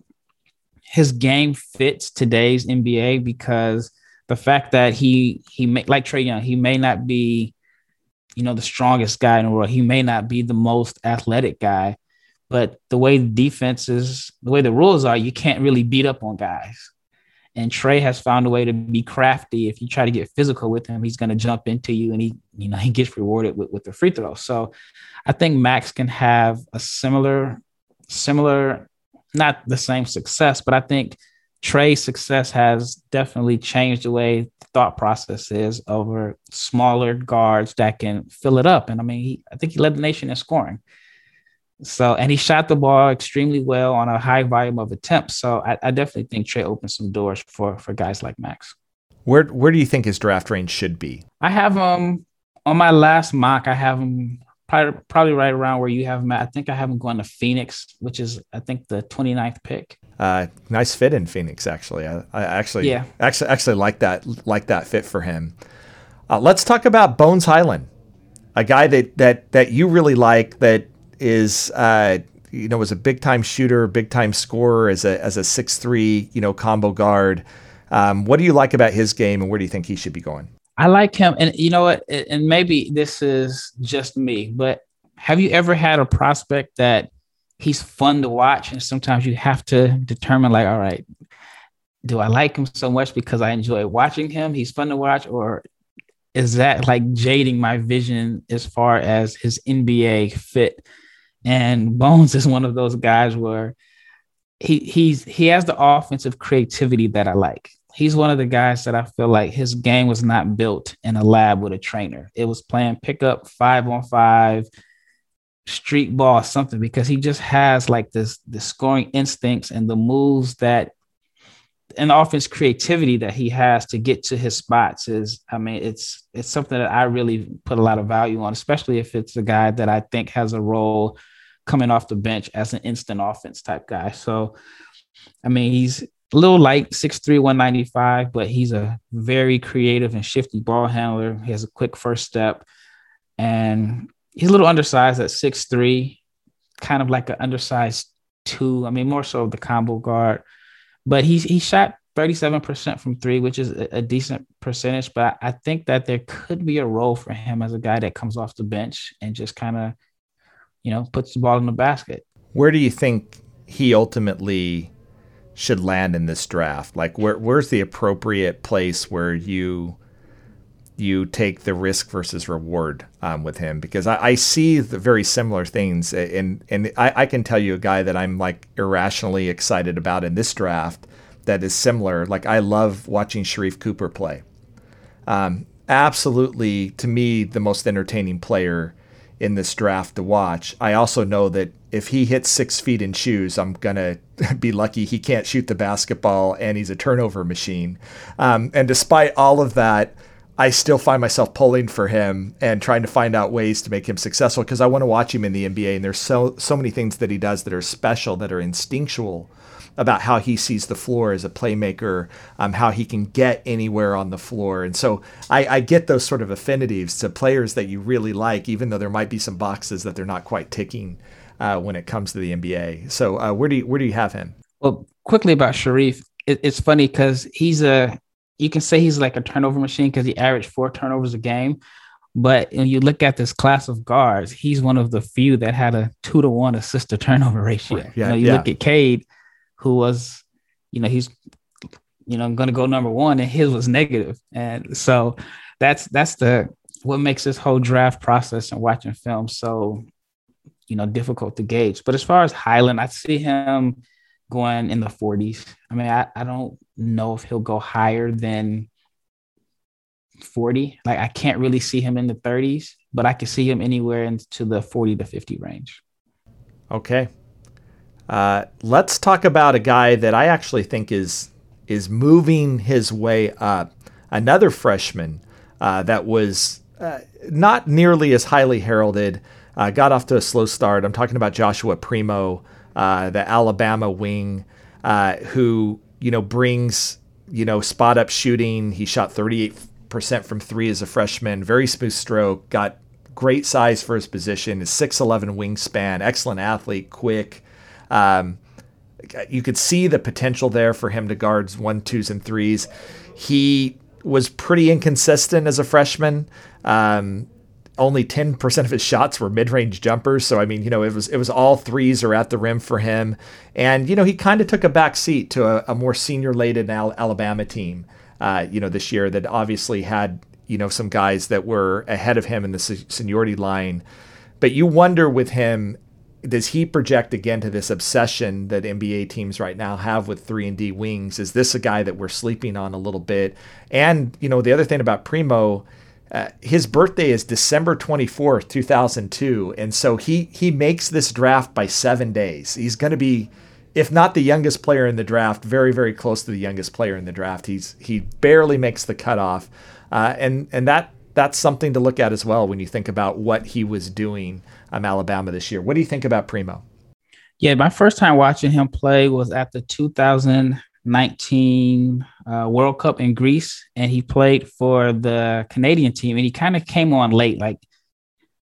[0.81, 3.91] his game fits today's NBA because
[4.27, 7.53] the fact that he he may like Trae Young, he may not be
[8.35, 9.69] you know, the strongest guy in the world.
[9.69, 11.97] He may not be the most athletic guy,
[12.49, 16.23] but the way the defenses, the way the rules are, you can't really beat up
[16.23, 16.91] on guys.
[17.55, 19.67] And Trae has found a way to be crafty.
[19.67, 22.21] If you try to get physical with him, he's going to jump into you, and
[22.21, 24.35] he, you know, he gets rewarded with, with the free throw.
[24.35, 24.73] So,
[25.25, 27.61] I think Max can have a similar,
[28.07, 28.89] similar,
[29.33, 31.17] not the same success, but I think
[31.61, 38.25] Trae's success has definitely changed the way thought process is over smaller guards that can
[38.29, 38.89] fill it up.
[38.89, 40.79] And I mean, he, I think he led the nation in scoring.
[41.81, 45.37] So, and he shot the ball extremely well on a high volume of attempts.
[45.37, 48.75] So, I, I definitely think Trae opened some doors for for guys like Max.
[49.23, 51.23] Where where do you think his draft range should be?
[51.39, 52.25] I have him um,
[52.65, 53.67] on my last mock.
[53.67, 56.41] I have him probably, probably right around where you have him at.
[56.41, 59.97] I think I have him going to Phoenix, which is I think the 29th pick.
[60.19, 62.05] Uh, nice fit in Phoenix, actually.
[62.05, 63.05] I, I actually, yeah.
[63.21, 65.55] actually, actually like that, like that fit for him.
[66.29, 67.88] Uh, let's talk about Bones Hyland,
[68.55, 70.60] a guy that that that you really like.
[70.60, 70.88] That
[71.19, 72.19] is, uh,
[72.51, 75.77] you know, was a big time shooter, big time scorer as a as a six
[75.77, 77.45] three, you know, combo guard.
[77.91, 80.13] Um, what do you like about his game, and where do you think he should
[80.13, 80.49] be going?
[80.77, 82.03] I like him, and you know what?
[82.10, 84.82] And maybe this is just me, but
[85.15, 87.12] have you ever had a prospect that
[87.59, 91.05] he's fun to watch and sometimes you have to determine like all right
[92.05, 94.53] do i like him so much because i enjoy watching him?
[94.53, 95.63] He's fun to watch or
[96.33, 100.87] is that like jading my vision as far as his nba fit?
[101.45, 103.75] And bones is one of those guys where
[104.59, 107.69] he he's he has the offensive creativity that i like.
[107.93, 111.17] He's one of the guys that i feel like his game was not built in
[111.17, 112.29] a lab with a trainer.
[112.35, 114.67] It was playing pickup five on five
[115.67, 120.55] street ball something because he just has like this the scoring instincts and the moves
[120.55, 120.91] that
[121.97, 126.27] and offense creativity that he has to get to his spots is I mean it's
[126.33, 129.41] it's something that I really put a lot of value on especially if it's a
[129.41, 131.17] guy that I think has a role
[131.65, 134.11] coming off the bench as an instant offense type guy.
[134.11, 134.55] So
[135.43, 140.59] I mean he's a little light 6'3 195 but he's a very creative and shifty
[140.59, 141.39] ball handler.
[141.43, 142.65] He has a quick first step
[143.37, 146.21] and he's a little undersized at six three,
[146.81, 148.07] kind of like an undersized
[148.45, 148.85] two.
[148.85, 150.43] I mean, more so the combo guard,
[151.05, 155.13] but he's he shot 37% from three, which is a, a decent percentage.
[155.13, 158.15] But I think that there could be a role for him as a guy that
[158.15, 159.93] comes off the bench and just kind of,
[160.83, 162.25] you know, puts the ball in the basket.
[162.53, 164.91] Where do you think he ultimately
[165.53, 166.97] should land in this draft?
[166.97, 169.97] Like, where where's the appropriate place where you
[170.99, 175.23] you take the risk versus reward um, with him because I, I, see the very
[175.23, 179.49] similar things and and I, I, can tell you a guy that I'm like irrationally
[179.49, 181.07] excited about in this draft
[181.45, 182.25] that is similar.
[182.25, 184.43] Like I love watching Sharife Cooper play.
[185.27, 188.93] Um, absolutely, to me, the most entertaining player
[189.39, 190.75] in this draft to watch.
[190.81, 194.17] I also know that if he hits six feet in shoes, I'm gonna
[194.59, 197.97] be lucky he can't shoot the basketball and he's a turnover machine.
[198.38, 200.13] Um, and despite all of that
[200.59, 204.07] I still find myself pulling for him and trying to find out ways to make
[204.09, 205.95] him successful because I want to watch him in the NBA.
[205.95, 209.49] And there's so so many things that he does that are special, that are instinctual
[209.95, 214.17] about how he sees the floor as a playmaker, um, how he can get anywhere
[214.17, 214.83] on the floor.
[214.83, 218.69] And so I, I, get those sort of affinities to players that you really like,
[218.69, 221.19] even though there might be some boxes that they're not quite ticking
[221.59, 223.11] uh, when it comes to the NBA.
[223.11, 224.55] So uh, where do you, where do you have him?
[224.79, 228.17] Well, quickly about Sharife, it, it's funny because he's a
[228.59, 231.79] you can say he's like a turnover machine because he averaged four turnovers a game.
[232.35, 235.73] But when you look at this class of guards, he's one of the few that
[235.73, 237.97] had a two to one assist to turnover ratio.
[237.97, 238.53] Yeah, you, know, you yeah.
[238.57, 239.25] look at Cade,
[239.77, 240.43] who was,
[240.91, 241.29] you know, he's,
[242.27, 244.39] you know, going to go number one, and his was negative.
[244.53, 245.37] And so
[245.79, 246.69] that's that's the
[247.01, 250.03] what makes this whole draft process and watching film so,
[250.87, 252.03] you know, difficult to gauge.
[252.03, 254.03] But as far as Hyland, I see him
[254.49, 255.65] going in the 40s.
[255.89, 258.89] I mean, I, I don't know if he'll go higher than
[260.43, 260.99] 40.
[261.05, 264.23] Like I can't really see him in the 30s, but I can see him anywhere
[264.23, 266.01] into the 40 to 50 range.
[266.91, 267.29] Okay.
[268.27, 271.49] Uh, let's talk about a guy that I actually think is
[271.88, 273.95] is moving his way up.
[274.29, 275.41] Another freshman
[275.81, 279.41] uh, that was uh, not nearly as highly heralded,
[279.75, 281.03] uh, got off to a slow start.
[281.03, 282.63] I'm talking about Joshua Primo,
[282.95, 284.65] uh, the Alabama wing,
[285.04, 287.17] uh, who you know brings
[287.49, 288.91] you know spot up shooting.
[288.91, 291.63] He shot 38% from three as a freshman.
[291.63, 292.69] Very smooth stroke.
[292.69, 292.97] Got
[293.36, 294.82] great size for his position.
[294.82, 296.21] His 6'11 wingspan.
[296.21, 297.10] Excellent athlete.
[297.10, 297.63] Quick.
[298.10, 298.58] Um,
[299.49, 302.88] you could see the potential there for him to guard one, twos, and threes.
[303.36, 306.49] He was pretty inconsistent as a freshman.
[306.84, 307.47] Um,
[307.99, 310.47] only 10% of his shots were mid-range jumpers.
[310.47, 312.79] So i mean you know it was it was all threes or at the rim
[312.79, 313.35] for him.
[313.75, 316.53] And you know he kind of took a back seat to a, a more senior
[316.53, 318.05] laden alabama team
[318.41, 322.38] uh, you know this year that obviously had you know some guys that were ahead
[322.38, 324.03] of him in the seniority line.
[324.59, 325.97] But you wonder with him
[326.41, 330.69] does he project again to this obsession that NBA teams right now have with 3
[330.69, 331.38] and D wings?
[331.38, 333.57] Is this a guy that we're sleeping on a little bit?
[333.91, 335.85] And you know the other thing about Primo
[336.31, 339.73] uh, his birthday is December 24th, 2002.
[339.77, 342.75] And so he, he makes this draft by seven days.
[342.75, 343.49] He's going to be,
[343.95, 347.15] if not the youngest player in the draft, very, very close to the youngest player
[347.15, 347.65] in the draft.
[347.65, 349.69] He's, he barely makes the cutoff.
[350.11, 353.39] Uh, and, and that, that's something to look at as well when you think about
[353.39, 354.61] what he was doing
[354.91, 355.81] um, Alabama this year.
[355.81, 356.83] What do you think about Primo?
[357.57, 363.19] Yeah, my first time watching him play was at the 2000 19 uh, World Cup
[363.19, 366.38] in Greece, and he played for the Canadian team.
[366.38, 367.59] And he kind of came on late.
[367.59, 367.77] Like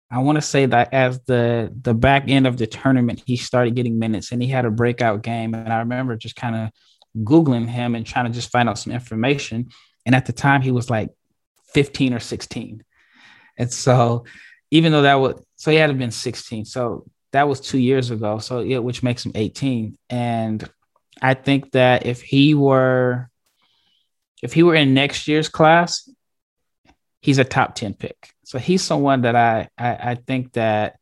[0.10, 3.76] I want to say that as the the back end of the tournament, he started
[3.76, 5.54] getting minutes, and he had a breakout game.
[5.54, 6.70] And I remember just kind of
[7.24, 9.70] googling him and trying to just find out some information.
[10.06, 11.10] And at the time, he was like
[11.74, 12.84] 15 or 16,
[13.58, 14.26] and so
[14.72, 16.66] even though that was so he had been 16.
[16.66, 18.40] So that was two years ago.
[18.40, 19.98] So yeah, which makes him 18.
[20.10, 20.70] And
[21.22, 23.30] I think that if he were
[24.46, 26.08] if he were in next year's class,
[27.20, 28.30] he's a top 10 pick.
[28.44, 31.00] So he's someone that I I, I think that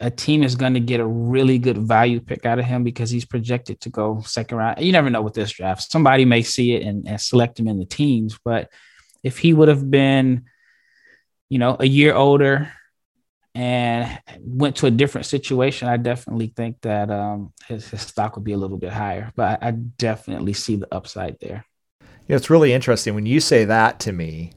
[0.00, 3.10] a team is going to get a really good value pick out of him because
[3.10, 4.80] he's projected to go second round.
[4.80, 5.90] You never know with this draft.
[5.90, 8.70] Somebody may see it and, and select him in the teams, but
[9.24, 10.44] if he would have been,
[11.48, 12.70] you know, a year older
[13.54, 18.44] and went to a different situation, I definitely think that um, his, his stock would
[18.44, 19.32] be a little bit higher.
[19.34, 21.64] But I, I definitely see the upside there.
[22.28, 24.52] Yeah, it's really interesting when you say that to me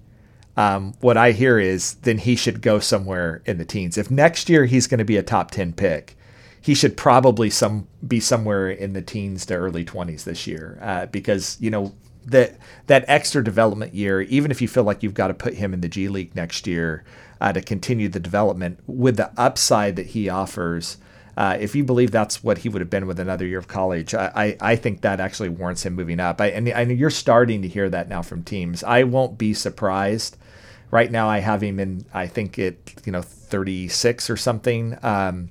[0.57, 3.97] um, what I hear is then he should go somewhere in the teens.
[3.97, 6.17] If next year he's going to be a top 10 pick,
[6.59, 11.05] he should probably some be somewhere in the teens to early 20s this year uh,
[11.07, 12.55] because, you know, that
[12.85, 15.81] that extra development year, even if you feel like you've got to put him in
[15.81, 17.03] the G League next year
[17.39, 20.97] uh, to continue the development with the upside that he offers,
[21.37, 24.13] uh, if you believe that's what he would have been with another year of college,
[24.13, 26.41] I, I, I think that actually warrants him moving up.
[26.41, 28.83] I, and know you're starting to hear that now from teams.
[28.83, 30.37] I won't be surprised
[30.91, 34.97] Right now, I have him in, I think it, you know, 36 or something.
[35.01, 35.49] Um,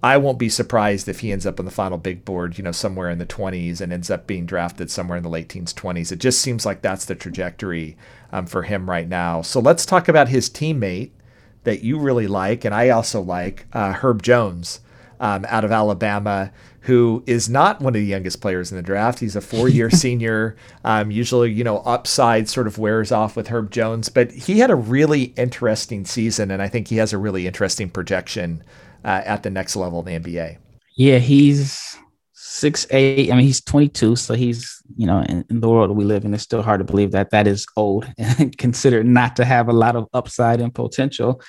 [0.00, 2.70] I won't be surprised if he ends up on the final big board, you know,
[2.70, 6.12] somewhere in the 20s and ends up being drafted somewhere in the late teens, 20s.
[6.12, 7.96] It just seems like that's the trajectory
[8.30, 9.42] um, for him right now.
[9.42, 11.10] So let's talk about his teammate
[11.64, 14.80] that you really like, and I also like, uh, Herb Jones
[15.20, 16.52] um, out of Alabama
[16.86, 19.18] who is not one of the youngest players in the draft.
[19.18, 20.54] He's a four-year senior.
[20.84, 24.70] Um, usually, you know, upside sort of wears off with Herb Jones, but he had
[24.70, 28.62] a really interesting season, and I think he has a really interesting projection
[29.04, 30.58] uh, at the next level in the NBA.
[30.94, 31.98] Yeah, he's
[32.34, 33.32] six eight.
[33.32, 36.34] I mean, he's 22, so he's you know in, in, the world we live in,
[36.34, 39.72] it's still hard to believe that that is old and considered not to have a
[39.72, 41.42] lot of upside and potential.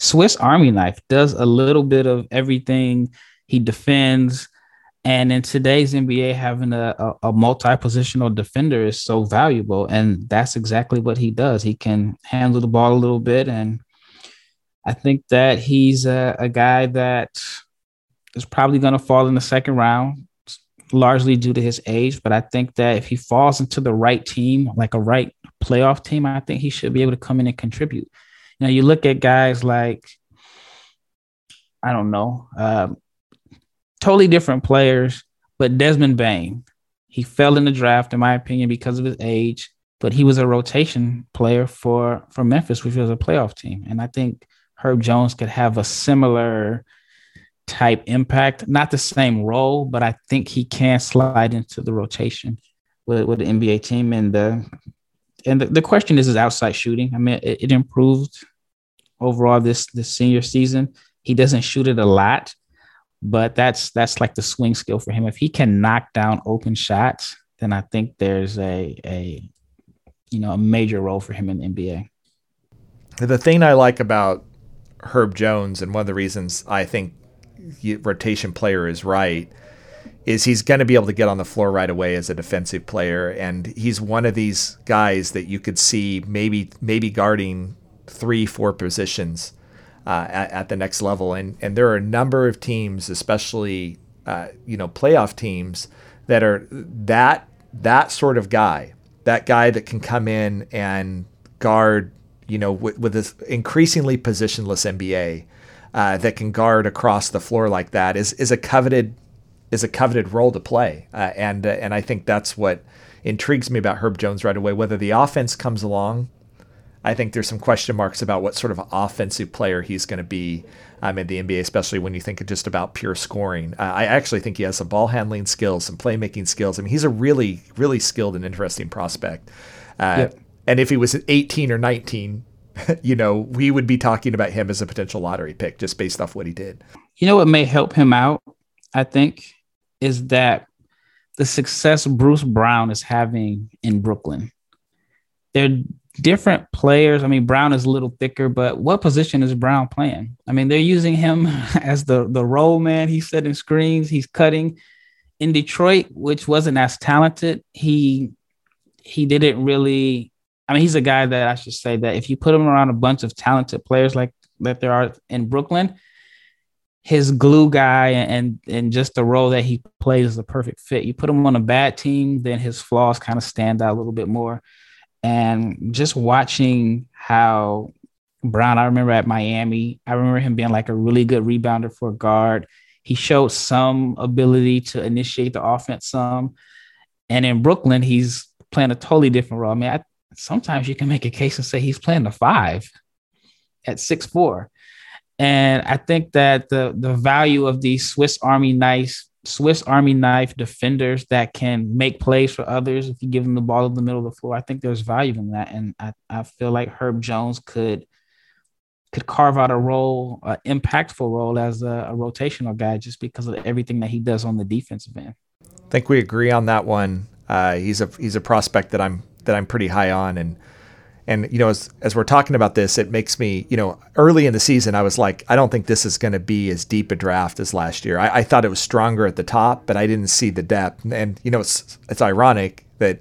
[0.00, 3.14] Swiss Army knife does a little bit of everything.
[3.46, 4.48] He defends
[5.04, 9.86] and in today's NBA, having a, a, a multi positional defender is so valuable.
[9.86, 11.62] And that's exactly what he does.
[11.62, 13.48] He can handle the ball a little bit.
[13.48, 13.80] And
[14.84, 17.30] I think that he's a, a guy that
[18.34, 20.26] is probably going to fall in the second round,
[20.92, 22.22] largely due to his age.
[22.22, 25.34] But I think that if he falls into the right team, like a right
[25.64, 28.10] playoff team, I think he should be able to come in and contribute.
[28.60, 30.06] You know, you look at guys like,
[31.82, 32.98] I don't know, um,
[34.00, 35.24] totally different players.
[35.58, 36.64] But Desmond Bane,
[37.08, 39.70] he fell in the draft, in my opinion, because of his age.
[39.98, 43.84] But he was a rotation player for for Memphis, which was a playoff team.
[43.88, 46.84] And I think Herb Jones could have a similar
[47.66, 52.58] type impact, not the same role, but I think he can slide into the rotation
[53.06, 54.12] with, with the NBA team.
[54.12, 54.66] And the
[55.46, 57.12] and the, the question is his outside shooting.
[57.14, 58.44] I mean, it, it improved
[59.20, 60.94] overall this this senior season.
[61.22, 62.54] He doesn't shoot it a lot,
[63.22, 65.26] but that's that's like the swing skill for him.
[65.26, 69.50] If he can knock down open shots, then I think there's a a
[70.30, 72.08] you know a major role for him in the NBA.
[73.18, 74.44] The thing I like about
[75.02, 77.14] Herb Jones, and one of the reasons I think
[78.02, 79.50] rotation player is right,
[80.24, 82.34] is he's going to be able to get on the floor right away as a
[82.34, 87.76] defensive player, and he's one of these guys that you could see maybe maybe guarding
[88.10, 89.54] three, four positions
[90.06, 91.34] uh, at, at, the next level.
[91.34, 95.88] And and there are a number of teams, especially uh, you know playoff teams,
[96.26, 98.94] that are that that sort of guy,
[99.24, 101.24] that guy that can come in and
[101.58, 102.12] guard,
[102.48, 105.46] you know, with, with this increasingly positionless NBA.
[105.92, 109.12] Uh, that can guard across the floor like that is is a coveted
[109.72, 112.84] is a coveted role to play, uh, and uh, and I think that's what
[113.24, 114.72] intrigues me about Herb Jones right away.
[114.72, 116.28] Whether the offense comes along
[117.02, 120.24] I think there's some question marks about what sort of offensive player he's going to
[120.24, 120.64] be
[121.02, 123.74] um, in the NBA, especially when you think just about pure scoring.
[123.78, 126.78] Uh, I actually think he has some ball handling skills, some playmaking skills.
[126.78, 129.50] I mean, he's a really, really skilled and interesting prospect.
[129.98, 130.38] Uh, yep.
[130.66, 132.44] And if he was 18 or 19,
[133.02, 136.20] you know, we would be talking about him as a potential lottery pick just based
[136.20, 136.84] off what he did.
[137.16, 138.42] You know what may help him out,
[138.94, 139.54] I think,
[140.00, 140.66] is that
[141.36, 144.52] the success Bruce Brown is having in Brooklyn.
[145.54, 145.82] They're
[146.14, 147.22] different players.
[147.22, 150.36] I mean, Brown is a little thicker, but what position is Brown playing?
[150.46, 151.46] I mean, they're using him
[151.82, 153.08] as the the roll man.
[153.08, 154.08] He's setting screens.
[154.08, 154.78] He's cutting.
[155.38, 158.32] In Detroit, which wasn't as talented, he
[159.02, 160.32] he didn't really.
[160.68, 162.90] I mean, he's a guy that I should say that if you put him around
[162.90, 165.94] a bunch of talented players like that there are in Brooklyn,
[167.02, 171.04] his glue guy and and just the role that he plays is a perfect fit.
[171.04, 173.98] You put him on a bad team, then his flaws kind of stand out a
[173.98, 174.62] little bit more
[175.22, 177.92] and just watching how
[178.42, 182.08] Brown, I remember at Miami, I remember him being like a really good rebounder for
[182.08, 182.66] a guard.
[183.02, 186.54] He showed some ability to initiate the offense some.
[187.28, 189.72] And in Brooklyn, he's playing a totally different role.
[189.72, 190.02] I mean, I,
[190.34, 192.90] sometimes you can make a case and say he's playing the five
[193.86, 194.70] at six four.
[195.38, 200.54] And I think that the the value of these Swiss Army knife Swiss Army knife
[200.54, 204.02] defenders that can make plays for others if you give them the ball in the
[204.02, 205.72] middle of the floor, I think there's value in that.
[205.72, 208.06] And I, I feel like Herb Jones could
[209.12, 213.48] could carve out a role, an impactful role as a, a rotational guy just because
[213.48, 215.34] of everything that he does on the defensive end.
[215.62, 217.26] I think we agree on that one.
[217.48, 220.56] Uh, he's a he's a prospect that I'm that I'm pretty high on, and
[221.26, 224.46] and you know as as we're talking about this, it makes me you know early
[224.46, 226.84] in the season I was like I don't think this is going to be as
[226.84, 228.18] deep a draft as last year.
[228.18, 231.04] I, I, thought it was stronger at the top, but I didn't see the depth.
[231.10, 233.20] And you know it's it's ironic that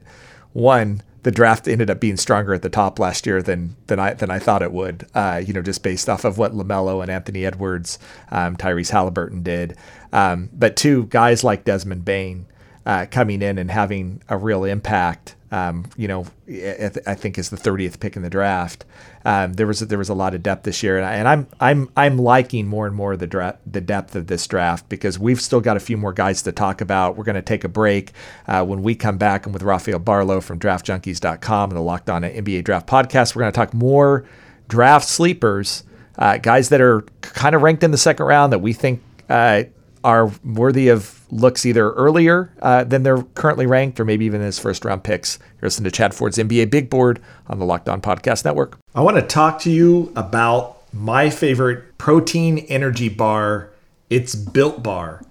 [0.54, 4.14] one the draft ended up being stronger at the top last year than than I
[4.14, 5.08] than I thought it would.
[5.14, 8.00] Uh, you know, just based off of what Lamelo and Anthony Edwards,
[8.32, 9.78] um, Tyrese Halliburton did.
[10.14, 12.46] Um, but two guys like Desmond Bane
[12.86, 15.36] uh, coming in and having a real impact.
[15.52, 18.86] Um, you know, I think is the 30th pick in the draft.
[19.26, 21.48] Um, there was there was a lot of depth this year, and, I, and I'm
[21.60, 25.42] I'm I'm liking more and more the dra- the depth of this draft because we've
[25.42, 27.18] still got a few more guys to talk about.
[27.18, 28.12] We're going to take a break
[28.48, 32.22] uh, when we come back, and with Rafael Barlowe from DraftJunkies.com and the Locked On
[32.22, 34.26] NBA Draft podcast, we're going to talk more
[34.68, 35.84] draft sleepers,
[36.20, 39.64] uh, guys that are kind of ranked in the second round that we think uh,
[40.04, 44.60] are worthy of looks either earlier uh, than they're currently ranked or maybe even as
[44.60, 45.40] first round picks.
[45.62, 48.78] You're listening to Chad Ford's NBA Big Board on the Locked On Podcast Network.
[48.96, 53.70] I want to talk to you about my favorite protein energy bar.
[54.10, 55.24] It's Built Bar.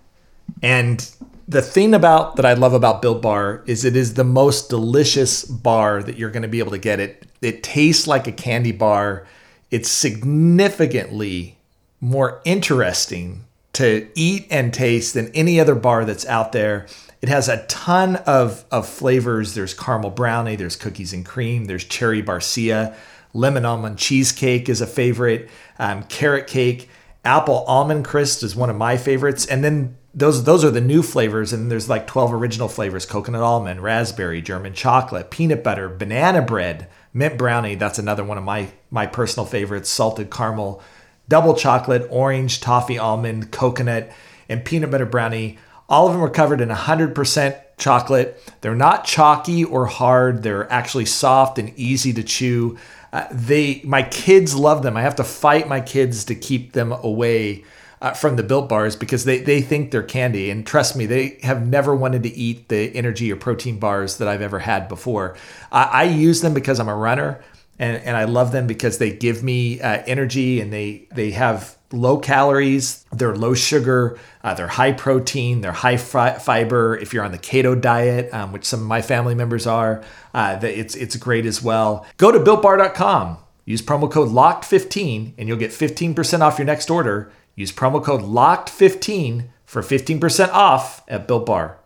[0.63, 1.09] And
[1.49, 5.45] the thing about that I love about Built Bar is it is the most delicious
[5.45, 7.01] bar that you're going to be able to get.
[7.01, 9.27] It it tastes like a candy bar.
[9.71, 11.59] It's significantly
[12.01, 13.45] more interesting
[13.75, 16.87] to eat and taste than any other bar that's out there.
[17.21, 19.55] It has a ton of, of flavors.
[19.55, 22.95] There's caramel brownie, there's cookies and cream, there's cherry barcia,
[23.35, 25.49] lemon almond cheesecake is a favorite,
[25.79, 26.89] um, carrot cake,
[27.25, 31.03] apple almond crisp is one of my favorites, and then those those are the new
[31.03, 36.43] flavors, and there's like 12 original flavors: coconut almond, raspberry, German chocolate, peanut butter, banana
[36.43, 37.75] bread, mint brownie.
[37.75, 40.83] That's another one of my my personal favorites: salted caramel
[41.29, 44.11] double chocolate, orange, toffee almond, coconut,
[44.49, 45.59] and peanut butter brownie.
[45.89, 48.53] All of them are covered in 100% chocolate.
[48.61, 50.43] They're not chalky or hard.
[50.43, 52.79] They're actually soft and easy to chew.
[53.13, 54.97] Uh, they, my kids love them.
[54.97, 57.65] I have to fight my kids to keep them away
[58.01, 60.51] uh, from the built bars because they, they think they're candy.
[60.51, 64.29] And trust me, they have never wanted to eat the energy or protein bars that
[64.29, 65.37] I've ever had before.
[65.73, 67.43] I, I use them because I'm a runner
[67.79, 71.77] and, and I love them because they give me uh, energy and they they have
[71.93, 76.97] low calories, they're low sugar, uh, they're high protein, they're high fi- fiber.
[76.97, 80.03] If you're on the keto diet, um, which some of my family members are,
[80.35, 82.07] uh, it's it's great as well.
[82.17, 83.39] Go to builtbar.com.
[83.65, 87.31] Use promo code LOCKED15 and you'll get 15% off your next order.
[87.55, 91.78] Use promo code LOCKED15 for 15% off at Built Bar.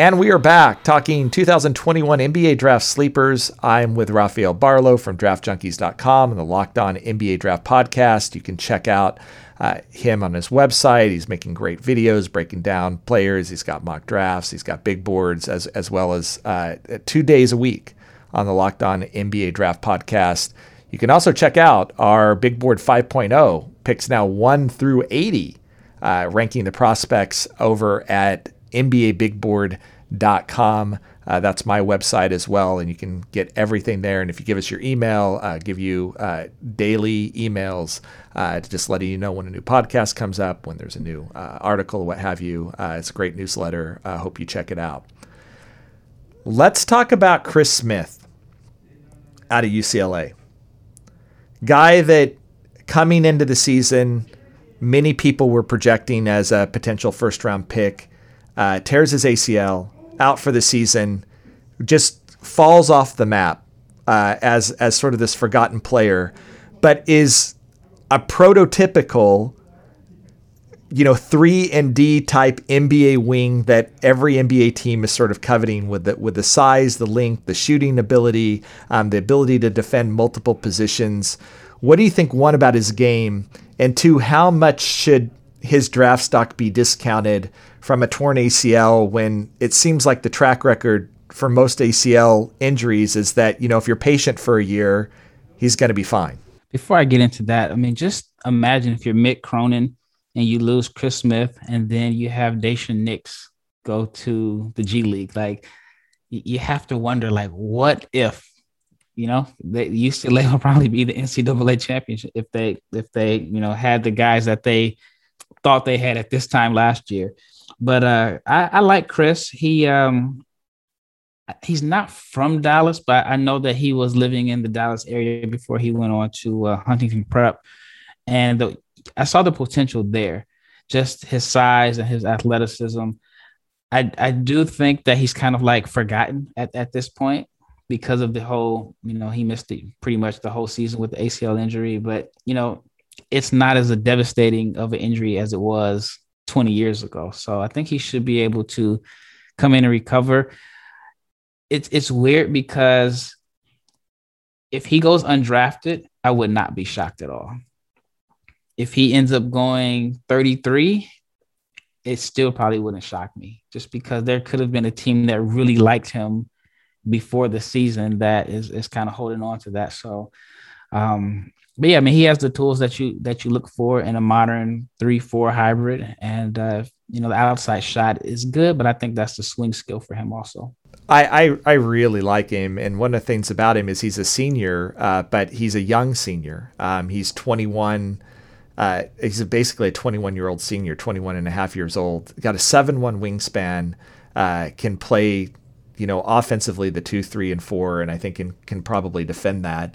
[0.00, 3.50] And we are back talking 2021 NBA Draft Sleepers.
[3.62, 8.34] I'm with Rafael Barlowe from DraftJunkies.com and the Locked On NBA Draft Podcast.
[8.34, 9.20] You can check out
[9.58, 11.10] uh, him on his website.
[11.10, 13.50] He's making great videos breaking down players.
[13.50, 14.50] He's got mock drafts.
[14.50, 17.92] He's got big boards as as well as uh, two days a week
[18.32, 20.54] on the Locked On NBA Draft Podcast.
[20.90, 25.58] You can also check out our Big Board 5.0 picks now one through 80,
[26.00, 30.98] uh, ranking the prospects over at NBABigBoard.com.
[31.26, 34.20] Uh, that's my website as well, and you can get everything there.
[34.20, 38.00] And if you give us your email, uh, give you uh, daily emails,
[38.34, 41.28] uh, just letting you know when a new podcast comes up, when there's a new
[41.34, 42.72] uh, article, what have you.
[42.78, 44.00] Uh, it's a great newsletter.
[44.04, 45.04] I hope you check it out.
[46.44, 48.26] Let's talk about Chris Smith
[49.50, 50.32] out of UCLA.
[51.64, 52.34] Guy that
[52.86, 54.26] coming into the season,
[54.80, 58.09] many people were projecting as a potential first round pick
[58.60, 59.88] uh, tears his ACL,
[60.20, 61.24] out for the season,
[61.82, 63.64] just falls off the map
[64.06, 66.34] uh, as as sort of this forgotten player,
[66.82, 67.54] but is
[68.10, 69.54] a prototypical
[70.92, 75.40] you know, three and D type NBA wing that every NBA team is sort of
[75.40, 79.70] coveting with the with the size, the length, the shooting ability, um, the ability to
[79.70, 81.38] defend multiple positions.
[81.78, 82.34] What do you think?
[82.34, 83.48] One about his game,
[83.78, 85.30] and two, how much should
[85.60, 87.50] his draft stock be discounted
[87.80, 93.16] from a torn ACL when it seems like the track record for most ACL injuries
[93.16, 95.10] is that you know if you're patient for a year,
[95.56, 96.38] he's going to be fine.
[96.70, 99.96] Before I get into that, I mean, just imagine if you're Mick Cronin
[100.34, 103.50] and you lose Chris Smith, and then you have Daishen Nix
[103.84, 105.36] go to the G League.
[105.36, 105.66] Like
[106.28, 108.48] you have to wonder, like, what if,
[109.16, 113.60] you know, they, UCLA will probably be the NCAA championship if they if they you
[113.60, 114.96] know had the guys that they
[115.62, 117.34] thought they had at this time last year.
[117.80, 119.48] But uh, I, I like Chris.
[119.48, 120.44] He um
[121.62, 125.46] he's not from Dallas, but I know that he was living in the Dallas area
[125.46, 127.60] before he went on to uh, Huntington Prep,
[128.26, 128.76] and the,
[129.16, 130.46] I saw the potential there,
[130.88, 133.10] just his size and his athleticism.
[133.92, 137.48] I I do think that he's kind of like forgotten at, at this point
[137.88, 141.10] because of the whole, you know, he missed it pretty much the whole season with
[141.10, 141.98] the ACL injury.
[141.98, 142.84] But you know,
[143.30, 146.18] it's not as a devastating of an injury as it was
[146.48, 147.30] 20 years ago.
[147.30, 149.02] So I think he should be able to
[149.56, 150.52] come in and recover.
[151.68, 153.36] It's it's weird because
[154.72, 157.56] if he goes undrafted, I would not be shocked at all
[158.80, 161.06] if he ends up going 33,
[162.02, 165.42] it still probably wouldn't shock me just because there could have been a team that
[165.42, 166.48] really liked him
[167.06, 169.92] before the season that is, is kind of holding on to that.
[169.92, 170.32] So,
[170.92, 174.00] um, but yeah, I mean, he has the tools that you that you look for
[174.00, 178.76] in a modern three four hybrid, and uh, you know the outside shot is good,
[178.76, 180.74] but I think that's the swing skill for him also.
[181.08, 184.18] I, I, I really like him, and one of the things about him is he's
[184.18, 186.72] a senior, uh, but he's a young senior.
[186.78, 188.22] Um, he's 21
[188.80, 192.32] uh, he's basically a 21 year old senior, 21 and a half years old.
[192.40, 193.92] Got a 7 1 wingspan,
[194.34, 195.50] uh, can play,
[195.98, 199.66] you know, offensively the 2, 3, and 4, and I think can, can probably defend
[199.66, 199.94] that.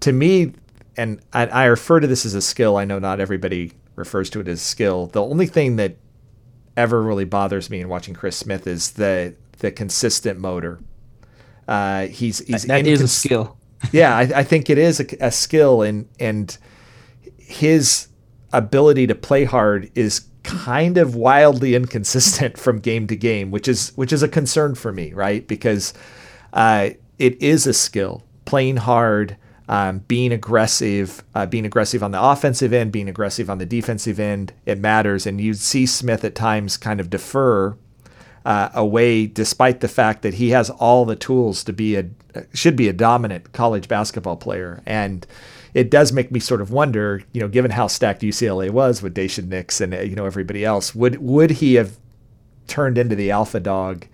[0.00, 0.52] To me,
[0.96, 4.40] and I, I refer to this as a skill, I know not everybody refers to
[4.40, 5.06] it as skill.
[5.06, 5.96] The only thing that
[6.76, 10.80] ever really bothers me in watching Chris Smith is the the consistent motor.
[11.68, 13.56] Uh, he's he's that, incons- is a skill.
[13.92, 16.56] yeah, I, I, think it is a, a skill, and and
[17.38, 18.08] his
[18.52, 23.92] ability to play hard is kind of wildly inconsistent from game to game, which is
[23.96, 25.46] which is a concern for me, right?
[25.46, 25.94] Because
[26.52, 28.24] uh, it is a skill.
[28.46, 29.36] Playing hard,
[29.70, 34.18] um, being aggressive, uh, being aggressive on the offensive end, being aggressive on the defensive
[34.18, 35.28] end, it matters.
[35.28, 37.76] And you'd see Smith at times kind of defer
[38.44, 42.06] uh, away, despite the fact that he has all the tools to be a
[42.52, 45.26] should be a dominant college basketball player and
[45.74, 49.14] it does make me sort of wonder, you know, given how stacked UCLA was with
[49.14, 51.96] Daishen Nix and uh, you know everybody else, would would he have
[52.66, 54.06] turned into the alpha dog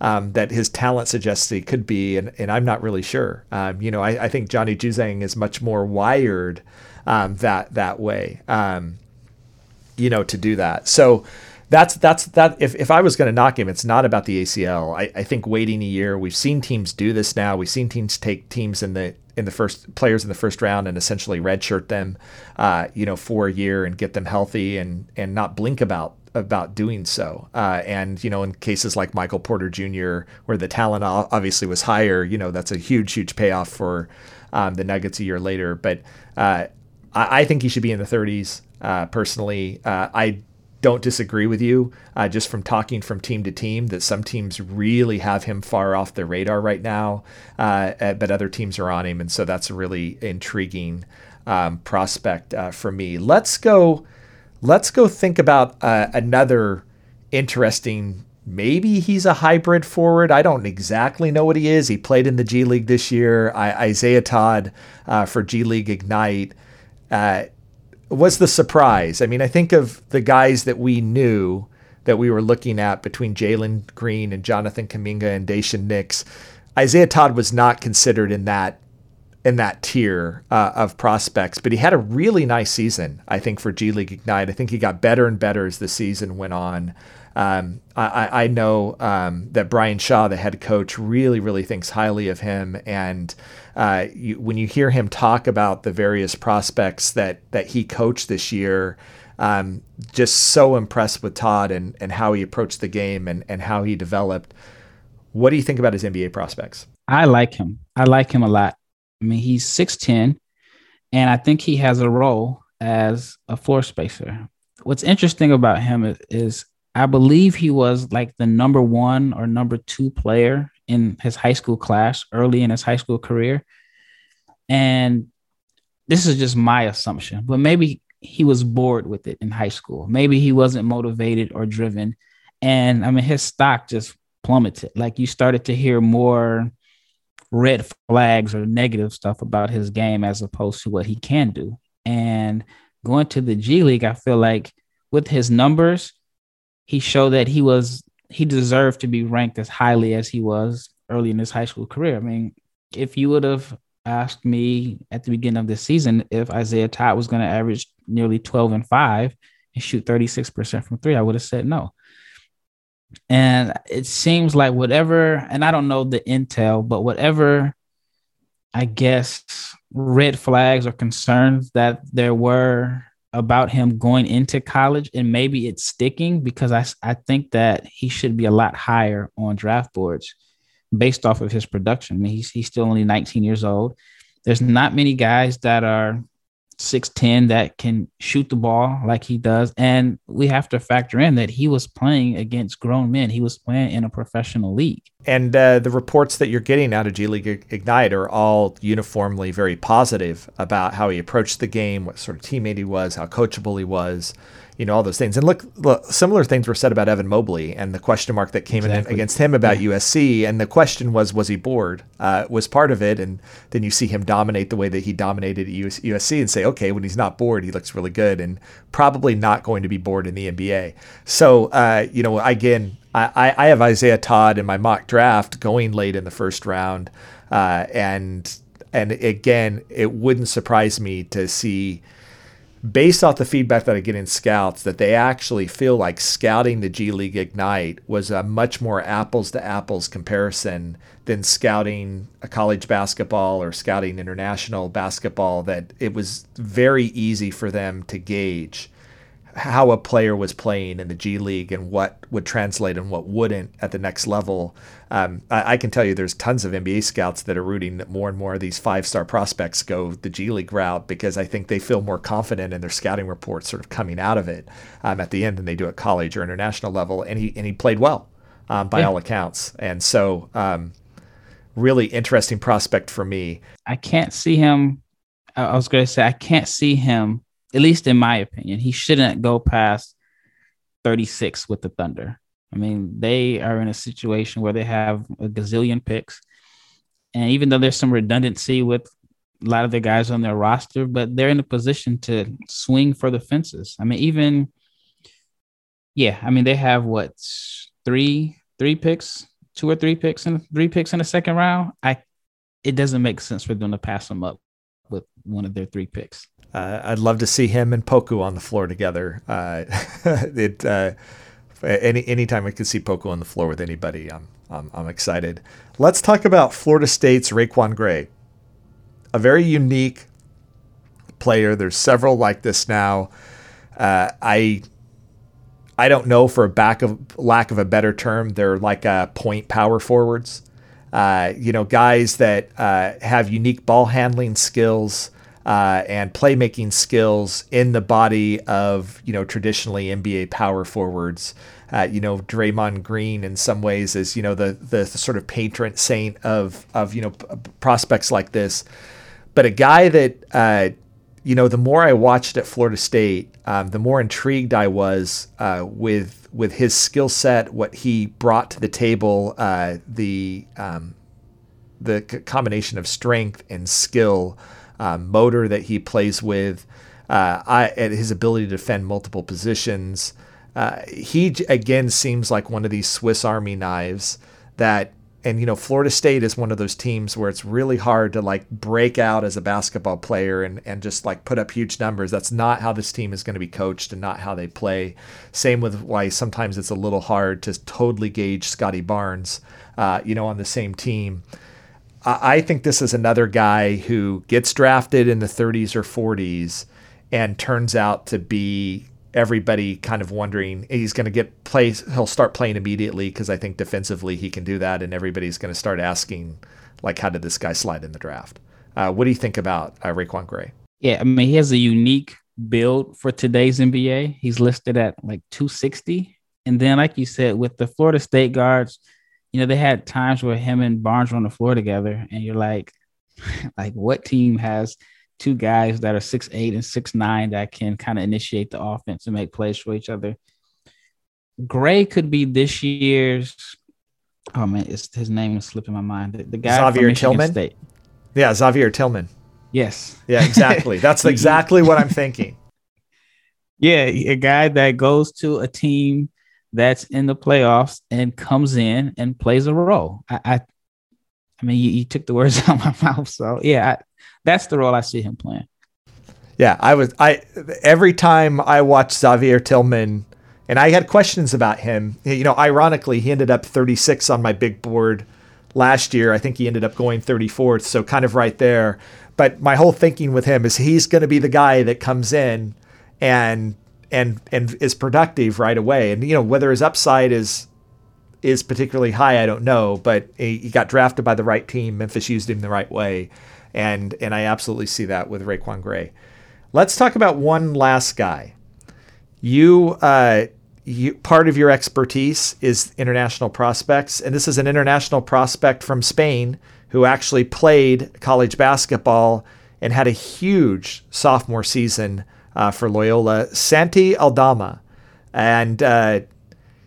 [0.00, 2.16] um, that his talent suggests he could be?
[2.16, 3.44] And, and I'm not really sure.
[3.52, 6.62] Um, you know, I, I, think Johnny Juzang is much more wired
[7.06, 8.40] um, that that way.
[8.48, 8.98] Um,
[9.96, 10.88] you know, to do that.
[10.88, 11.24] So
[11.70, 12.56] that's that's that.
[12.60, 14.96] If, if I was going to knock him, it's not about the ACL.
[14.96, 16.18] I, I think waiting a year.
[16.18, 17.56] We've seen teams do this now.
[17.56, 20.86] We've seen teams take teams in the in the first players in the first round
[20.86, 22.16] and essentially redshirt them,
[22.56, 26.14] uh, you know, for a year and get them healthy and and not blink about
[26.34, 27.48] about doing so.
[27.54, 31.82] Uh, and you know, in cases like Michael Porter Jr., where the talent obviously was
[31.82, 34.08] higher, you know, that's a huge huge payoff for
[34.52, 35.74] um, the Nuggets a year later.
[35.74, 36.00] But
[36.36, 36.66] uh,
[37.12, 38.62] I, I, think he should be in the 30s.
[38.80, 40.40] Uh, personally, uh, I
[40.80, 44.60] don't disagree with you uh, just from talking from team to team that some teams
[44.60, 47.24] really have him far off the radar right now,
[47.58, 49.20] uh, but other teams are on him.
[49.20, 51.04] And so that's a really intriguing
[51.46, 53.18] um, prospect for me.
[53.18, 54.06] Let's go.
[54.64, 56.84] Let's go think about uh, another
[57.30, 58.24] interesting.
[58.46, 60.30] Maybe he's a hybrid forward.
[60.30, 61.88] I don't exactly know what he is.
[61.88, 63.52] He played in the G League this year.
[63.54, 64.72] I, Isaiah Todd
[65.06, 66.54] uh, for G League Ignite
[68.08, 69.20] was the surprise.
[69.20, 71.66] I mean, I think of the guys that we knew
[72.04, 76.24] that we were looking at between Jalen Green and Jonathan Kuminga and Daishen Nix.
[76.78, 78.80] Isaiah Todd was not considered in that
[79.44, 83.60] in that tier uh, of prospects, but he had a really nice season, I think,
[83.60, 84.48] for G League Ignite.
[84.48, 86.94] I think he got better and better as the season went on.
[87.36, 92.28] Um, I, I, know um, that Brian Shaw, the head coach, really, really thinks highly
[92.28, 92.80] of him.
[92.86, 93.34] And
[93.74, 98.28] uh, you, when you hear him talk about the various prospects that that he coached
[98.28, 98.96] this year,
[99.40, 99.82] um,
[100.12, 103.82] just so impressed with Todd and, and how he approached the game and, and how
[103.82, 104.54] he developed.
[105.32, 106.86] What do you think about his NBA prospects?
[107.08, 107.80] I like him.
[107.96, 108.76] I like him a lot.
[109.24, 110.36] I mean, he's 6'10,
[111.12, 114.48] and I think he has a role as a floor spacer
[114.84, 119.46] what's interesting about him is, is I believe he was like the number one or
[119.46, 123.64] number two player in his high school class early in his high school career.
[124.68, 125.28] And
[126.06, 130.06] this is just my assumption, but maybe he was bored with it in high school.
[130.06, 132.16] Maybe he wasn't motivated or driven.
[132.62, 134.92] And I mean, his stock just plummeted.
[134.94, 136.70] Like you started to hear more
[137.50, 141.78] red flags or negative stuff about his game as opposed to what he can do.
[142.04, 142.64] And
[143.04, 144.72] going to the G League, I feel like
[145.10, 146.12] with his numbers,
[146.86, 150.90] he showed that he was he deserved to be ranked as highly as he was
[151.08, 152.16] early in his high school career.
[152.16, 152.54] I mean,
[152.94, 157.16] if you would have asked me at the beginning of the season if Isaiah Todd
[157.16, 159.36] was going to average nearly 12 and 5
[159.74, 161.92] and shoot 36% from 3, I would have said no.
[163.28, 167.74] And it seems like whatever, and I don't know the intel, but whatever
[168.74, 175.32] I guess red flags or concerns that there were about him going into college and
[175.32, 179.56] maybe it's sticking because I, I think that he should be a lot higher on
[179.56, 180.34] draft boards
[180.96, 182.16] based off of his production.
[182.16, 183.96] I mean, he's, he's still only 19 years old.
[184.44, 186.22] There's not many guys that are
[186.84, 189.72] 6'10 that can shoot the ball like he does.
[189.76, 193.30] And we have to factor in that he was playing against grown men.
[193.30, 195.02] He was playing in a professional league.
[195.26, 199.50] And uh, the reports that you're getting out of G League Ignite are all uniformly
[199.50, 203.26] very positive about how he approached the game, what sort of teammate he was, how
[203.26, 204.34] coachable he was
[204.76, 205.36] you know all those things.
[205.36, 208.62] And look, look, similar things were said about Evan Mobley and the question mark that
[208.62, 209.10] came exactly.
[209.10, 209.90] in against him about yeah.
[209.90, 210.48] USC.
[210.48, 212.02] And the question was, was he bored?
[212.18, 213.20] Uh, was part of it.
[213.20, 216.64] And then you see him dominate the way that he dominated at USC and say,
[216.64, 218.58] okay, when he's not bored, he looks really good, and
[218.90, 220.94] probably not going to be bored in the NBA.
[221.24, 225.92] So uh, you know, again, I, I have Isaiah Todd in my mock draft going
[225.92, 227.10] late in the first round,
[227.50, 228.58] uh, and
[228.92, 232.02] and again, it wouldn't surprise me to see
[232.92, 236.80] based off the feedback that I get in scouts, that they actually feel like scouting
[236.80, 242.48] the G League Ignite was a much more apples to apples comparison than scouting a
[242.48, 245.62] college basketball or scouting international basketball.
[245.62, 248.90] That it was very easy for them to gauge
[249.56, 253.26] how a player was playing in the G League and what would translate and what
[253.26, 254.74] wouldn't at the next level.
[255.10, 258.10] Um, I, I, can tell you there's tons of NBA scouts that are rooting that
[258.10, 261.44] more and more of these five star prospects go the G League route because I
[261.44, 264.68] think they feel more confident in their scouting reports sort of coming out of it
[265.04, 267.22] um, at the end than they do at college or international level.
[267.22, 268.28] And he, and he played well
[268.68, 269.08] um, by yeah.
[269.08, 269.74] all accounts.
[269.78, 270.92] And so, um,
[271.76, 273.60] really interesting prospect for me.
[273.86, 275.02] I can't see him.
[275.56, 277.43] I was going to say, I can't see him
[277.74, 280.14] at least in my opinion, he shouldn't go past
[281.02, 282.40] 36 with the Thunder.
[282.72, 286.40] I mean, they are in a situation where they have a gazillion picks.
[287.34, 289.08] And even though there's some redundancy with
[289.64, 293.14] a lot of the guys on their roster, but they're in a position to swing
[293.14, 293.96] for the fences.
[293.98, 294.72] I mean, even
[296.14, 297.32] yeah, I mean they have what
[298.04, 301.92] three three picks, two or three picks and three picks in the second round.
[302.02, 302.22] I
[302.82, 304.60] it doesn't make sense for them to pass them up
[305.08, 306.46] with one of their three picks.
[306.74, 309.42] Uh, I'd love to see him and Poku on the floor together.
[309.46, 309.84] Uh,
[310.24, 311.12] it uh,
[311.82, 315.60] any anytime I could see Poku on the floor with anybody, I'm, I'm I'm excited.
[315.98, 318.26] Let's talk about Florida State's RaiQuan Gray,
[319.32, 320.24] a very unique
[321.38, 321.76] player.
[321.76, 323.30] There's several like this now.
[323.96, 324.82] Uh, I
[325.96, 329.26] I don't know for a back of lack of a better term, they're like uh,
[329.28, 330.62] point power forwards.
[331.12, 335.30] Uh, you know, guys that have unique ball handling skills
[335.66, 341.54] uh, and playmaking skills in the body of you know traditionally NBA power forwards.
[341.92, 345.46] Uh, you know Draymond Green in some ways is you know the, the, sort of
[345.46, 347.30] patron saint of of you know
[347.80, 348.84] prospects like this,
[349.54, 350.88] but a guy that uh,
[351.44, 355.48] you know the more I watched at Florida State, um, the more intrigued I was
[355.58, 361.14] uh, with with his skill set, what he brought to the table, uh, the um,
[362.00, 364.58] the combination of strength and skill
[364.98, 366.86] uh, motor that he plays with,
[367.28, 370.34] uh, I, his ability to defend multiple positions.
[370.76, 374.38] Uh, he again seems like one of these Swiss Army knives
[374.76, 375.12] that,
[375.44, 378.42] and you know, Florida State is one of those teams where it's really hard to
[378.42, 382.30] like break out as a basketball player and, and just like put up huge numbers.
[382.30, 385.14] That's not how this team is going to be coached and not how they play.
[385.52, 389.60] Same with why sometimes it's a little hard to totally gauge Scottie Barnes,
[389.96, 391.42] uh, you know, on the same team.
[392.24, 396.86] I think this is another guy who gets drafted in the 30s or 40s
[397.30, 402.02] and turns out to be everybody kind of wondering he's going to get plays.
[402.14, 405.72] He'll start playing immediately because I think defensively he can do that, and everybody's going
[405.72, 406.58] to start asking,
[407.02, 408.60] like, how did this guy slide in the draft?
[408.96, 410.72] Uh, what do you think about uh, RaiQuan Gray?
[411.00, 412.36] Yeah, I mean, he has a unique
[412.68, 414.36] build for today's NBA.
[414.40, 416.38] He's listed at like 260.
[416.66, 418.98] And then, like you said, with the Florida State guards,
[419.54, 422.42] you know, they had times where him and Barnes were on the floor together, and
[422.42, 422.92] you're like,
[423.78, 424.96] like what team has
[425.38, 428.82] two guys that are six eight and six nine that can kind of initiate the
[428.82, 430.34] offense and make plays for each other?
[431.68, 433.54] Gray could be this year's.
[434.56, 436.32] Oh man, it's, his name is slipping my mind.
[436.32, 437.52] The, the guy Xavier Tillman.
[437.52, 437.76] State.
[438.34, 439.28] Yeah, Xavier Tillman.
[439.70, 440.20] Yes.
[440.26, 440.98] Yeah, exactly.
[440.98, 442.56] That's exactly what I'm thinking.
[443.80, 446.30] Yeah, a guy that goes to a team
[446.74, 450.24] that's in the playoffs and comes in and plays a role.
[450.28, 450.54] I, I,
[451.62, 453.28] I mean, you, you, took the words out of my mouth.
[453.28, 454.02] So yeah, I,
[454.44, 455.68] that's the role I see him playing.
[456.58, 457.12] Yeah, I was.
[457.18, 457.42] I
[457.82, 460.24] every time I watch Xavier Tillman,
[460.68, 462.16] and I had questions about him.
[462.24, 465.26] You know, ironically, he ended up 36 on my big board
[465.74, 466.32] last year.
[466.32, 468.98] I think he ended up going 34th, so kind of right there.
[469.36, 472.32] But my whole thinking with him is he's going to be the guy that comes
[472.32, 472.74] in
[473.20, 473.74] and
[474.14, 476.12] and and is productive right away.
[476.12, 477.66] And you know whether his upside is
[478.42, 479.96] is particularly high, I don't know.
[479.96, 481.98] But he got drafted by the right team.
[481.98, 483.30] Memphis used him the right way,
[483.74, 486.12] and and I absolutely see that with RaiQuan Gray.
[486.72, 488.54] Let's talk about one last guy.
[489.40, 490.46] You, uh,
[490.84, 496.02] you part of your expertise is international prospects, and this is an international prospect from
[496.02, 496.58] Spain
[496.88, 499.44] who actually played college basketball
[499.80, 502.24] and had a huge sophomore season
[502.56, 504.80] uh, for Loyola, Santi Aldama.
[505.32, 506.20] And uh,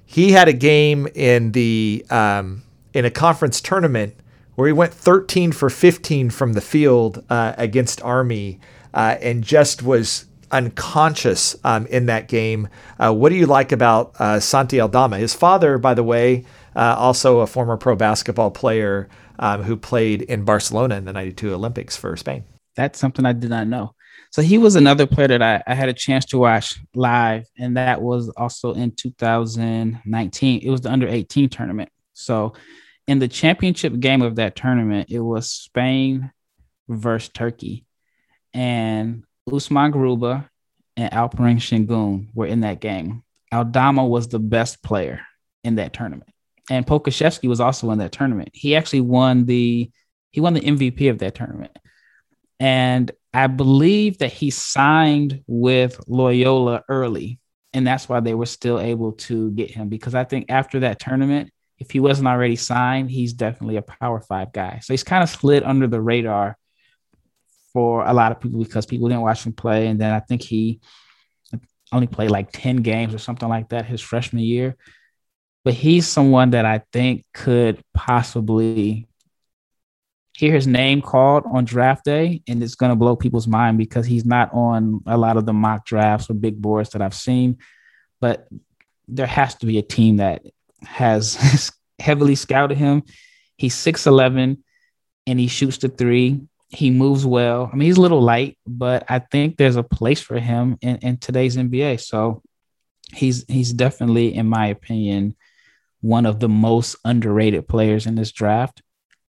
[0.06, 2.64] he had a game in the um,
[2.94, 4.16] in a conference tournament
[4.56, 8.60] where he went 13 for 15 from the field uh, against Army
[8.94, 12.68] uh, and just was unconscious um, in that game.
[12.98, 15.18] Uh, what do you like about uh, Santi Aldama?
[15.18, 16.46] His father, by the way,
[16.76, 19.10] also a former pro basketball player
[19.40, 22.44] um, who played in Barcelona in the 92 Olympics for Spain.
[22.76, 23.94] That's something I did not know.
[24.32, 27.78] So he was another player that I, I had a chance to watch live, and
[27.78, 30.62] that was also in 2019.
[30.62, 31.90] It was the under 18 tournament.
[32.14, 32.54] So
[33.08, 36.32] in the championship game of that tournament, it was Spain
[36.88, 37.86] versus Turkey.
[38.54, 40.50] And Usman Garuba
[40.96, 43.24] and Alperen Sengun were in that game.
[43.54, 45.22] Aldama was the best player
[45.64, 46.34] in that tournament
[46.70, 48.50] and Pokusevski was also in that tournament.
[48.54, 49.90] He actually won the
[50.32, 51.72] he won the MVP of that tournament.
[52.60, 57.40] And I believe that he signed with Loyola early.
[57.72, 61.00] And that's why they were still able to get him because I think after that
[61.00, 64.80] tournament, if he wasn't already signed, he's definitely a power five guy.
[64.82, 66.58] So he's kind of slid under the radar
[67.74, 69.86] for a lot of people because people didn't watch him play.
[69.86, 70.80] And then I think he
[71.92, 74.76] only played like 10 games or something like that his freshman year
[75.64, 79.06] but he's someone that I think could possibly
[80.38, 84.06] hear his name called on draft day and it's going to blow people's mind because
[84.06, 87.58] he's not on a lot of the mock drafts or big boards that I've seen.
[88.22, 88.48] But
[89.08, 90.44] there has to be a team that
[90.84, 93.02] has heavily scouted him.
[93.58, 94.60] He's 6'11
[95.26, 96.42] and he shoots the three.
[96.70, 97.68] He moves well.
[97.74, 100.98] I mean, he's a little light, but I think there's a place for him in,
[100.98, 102.00] in today's NBA.
[102.00, 102.44] So
[103.12, 105.36] he's he's definitely, in my opinion,
[106.02, 108.84] one of the most underrated players in this draft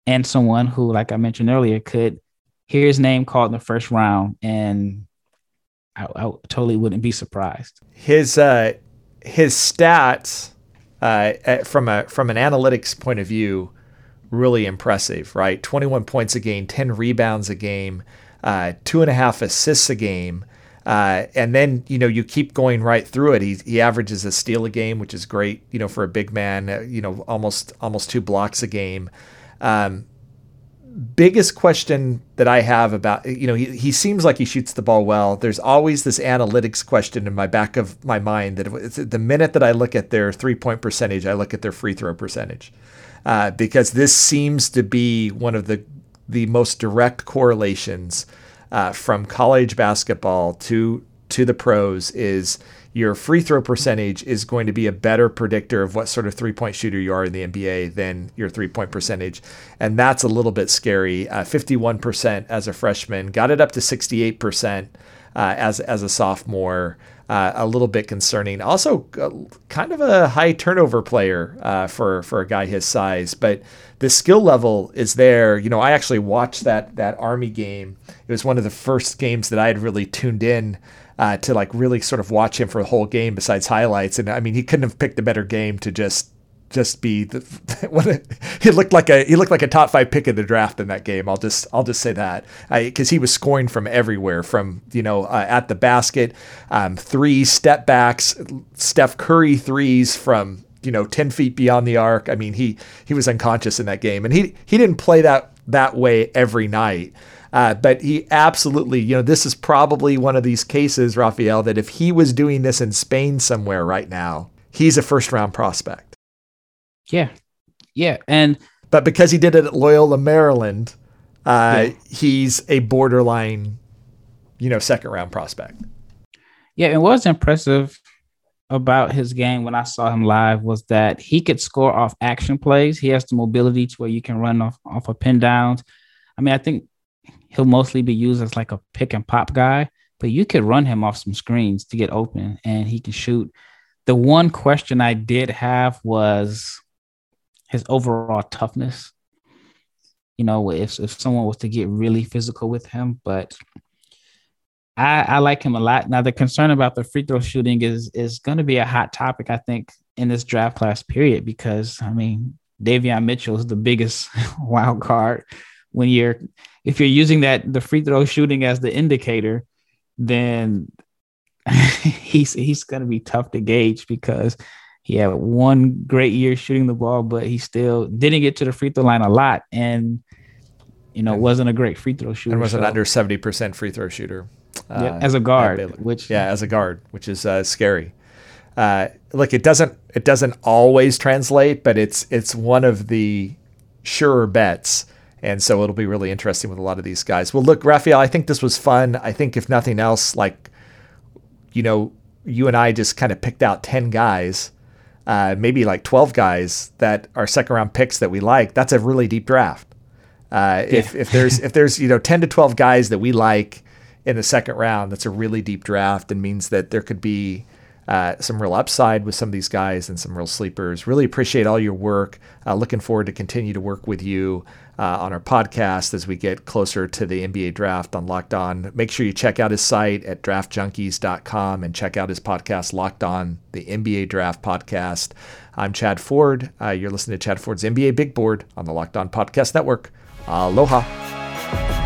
[0.07, 2.19] and someone who, like I mentioned earlier, could
[2.65, 5.05] hear his name called in the first round and
[5.97, 7.79] I, I totally wouldn't be surprised.
[7.91, 8.73] His uh,
[9.23, 10.51] his stats
[11.01, 13.71] uh, from a from an analytics point of view,
[14.31, 15.35] really impressive.
[15.35, 18.03] Right, twenty one points a game, ten rebounds a game,
[18.43, 20.45] uh, two and a half assists a game.
[20.85, 23.41] Uh, and then you know you keep going right through it.
[23.41, 25.63] He he averages a steal a game, which is great.
[25.71, 29.09] You know for a big man, uh, you know almost almost two blocks a game.
[29.61, 30.05] Um,
[31.15, 34.81] biggest question that I have about you know he he seems like he shoots the
[34.81, 35.35] ball well.
[35.35, 39.63] There's always this analytics question in my back of my mind that the minute that
[39.63, 42.73] I look at their three point percentage, I look at their free throw percentage.
[43.25, 45.83] Uh, because this seems to be one of the
[46.29, 48.25] the most direct correlations
[48.71, 52.57] uh, from college basketball to to the pros is
[52.97, 56.33] your free throw percentage is going to be a better predictor of what sort of
[56.33, 59.43] three point shooter you are in the NBA than your three point percentage.
[59.79, 61.29] And that's a little bit scary.
[61.29, 64.87] Uh, 51% as a freshman, got it up to 68% uh,
[65.35, 66.97] as, as a sophomore.
[67.29, 68.61] Uh, a little bit concerning.
[68.61, 69.29] Also, uh,
[69.67, 73.61] kind of a high turnover player uh, for for a guy his size, but
[73.99, 75.57] the skill level is there.
[75.57, 77.97] You know, I actually watched that that Army game.
[78.07, 80.77] It was one of the first games that I had really tuned in
[81.19, 84.19] uh, to like really sort of watch him for the whole game besides highlights.
[84.19, 86.31] And I mean, he couldn't have picked a better game to just
[86.69, 87.39] just be the
[87.89, 88.21] what a,
[88.61, 90.87] he looked like a he looked like a top five pick of the draft in
[90.87, 91.29] that game.
[91.29, 95.25] I'll just I'll just say that because he was scoring from everywhere, from you know
[95.25, 96.33] uh, at the basket,
[96.69, 98.39] um, three step backs,
[98.73, 102.29] Steph Curry threes from you know ten feet beyond the arc.
[102.29, 105.53] I mean he he was unconscious in that game, and he he didn't play that
[105.67, 107.13] that way every night.
[107.53, 111.77] Uh, but he absolutely, you know, this is probably one of these cases, Rafael, that
[111.77, 116.15] if he was doing this in Spain somewhere right now, he's a first round prospect.
[117.09, 117.29] Yeah.
[117.95, 118.17] Yeah.
[118.27, 118.57] And
[118.89, 120.95] but because he did it at Loyola, Maryland,
[121.45, 121.93] uh, yeah.
[122.09, 123.77] he's a borderline,
[124.59, 125.81] you know, second round prospect.
[126.75, 127.99] Yeah, it was impressive
[128.69, 132.57] about his game when I saw him live was that he could score off action
[132.57, 132.99] plays.
[132.99, 135.83] He has the mobility to where you can run off off of pin downs.
[136.37, 136.83] I mean, I think
[137.49, 139.89] he'll mostly be used as like a pick and pop guy,
[140.19, 143.51] but you could run him off some screens to get open and he can shoot.
[144.05, 146.81] The one question I did have was
[147.69, 149.11] his overall toughness.
[150.37, 153.57] You know, if if someone was to get really physical with him, but
[154.95, 156.09] I, I like him a lot.
[156.09, 159.13] Now the concern about the free throw shooting is is going to be a hot
[159.13, 163.75] topic, I think, in this draft class period because I mean Davion Mitchell is the
[163.75, 164.29] biggest
[164.59, 165.43] wild card
[165.91, 166.39] when you're
[166.87, 169.65] if you're using that the free throw shooting as the indicator,
[170.17, 170.89] then
[171.69, 174.55] he's he's going to be tough to gauge because
[175.03, 178.71] he had one great year shooting the ball, but he still didn't get to the
[178.71, 180.23] free throw line a lot, and
[181.13, 182.53] you know wasn't a great free throw shooter.
[182.53, 182.77] And was so.
[182.77, 184.47] an under seventy percent free throw shooter.
[184.89, 188.13] Uh, yeah, as a guard, which yeah, as a guard, which is uh, scary.
[188.77, 193.53] Uh, look, it doesn't it doesn't always translate, but it's it's one of the
[194.03, 195.05] surer bets.
[195.47, 197.53] And so it'll be really interesting with a lot of these guys.
[197.53, 199.15] Well, look, Rafael, I think this was fun.
[199.15, 200.69] I think if nothing else, like,
[201.71, 202.11] you know,
[202.43, 204.71] you and I just kind of picked out 10 guys
[205.27, 208.99] uh, maybe like 12 guys that are second round picks that we like, that's a
[208.99, 209.87] really deep draft.
[210.49, 210.99] Uh, yeah.
[210.99, 213.83] if, if there's if there's you know 10 to 12 guys that we like
[214.25, 217.65] in the second round, that's a really deep draft and means that there could be
[218.07, 221.05] uh, some real upside with some of these guys and some real sleepers.
[221.05, 222.39] Really appreciate all your work.
[222.65, 224.63] Uh, looking forward to continue to work with you
[224.99, 228.91] uh, on our podcast as we get closer to the NBA draft on Locked On.
[228.95, 233.23] Make sure you check out his site at draftjunkies.com and check out his podcast, Locked
[233.23, 235.31] On, the NBA Draft Podcast.
[235.75, 236.71] I'm Chad Ford.
[236.81, 240.11] Uh, you're listening to Chad Ford's NBA Big Board on the Locked On Podcast Network.
[240.47, 241.96] Aloha.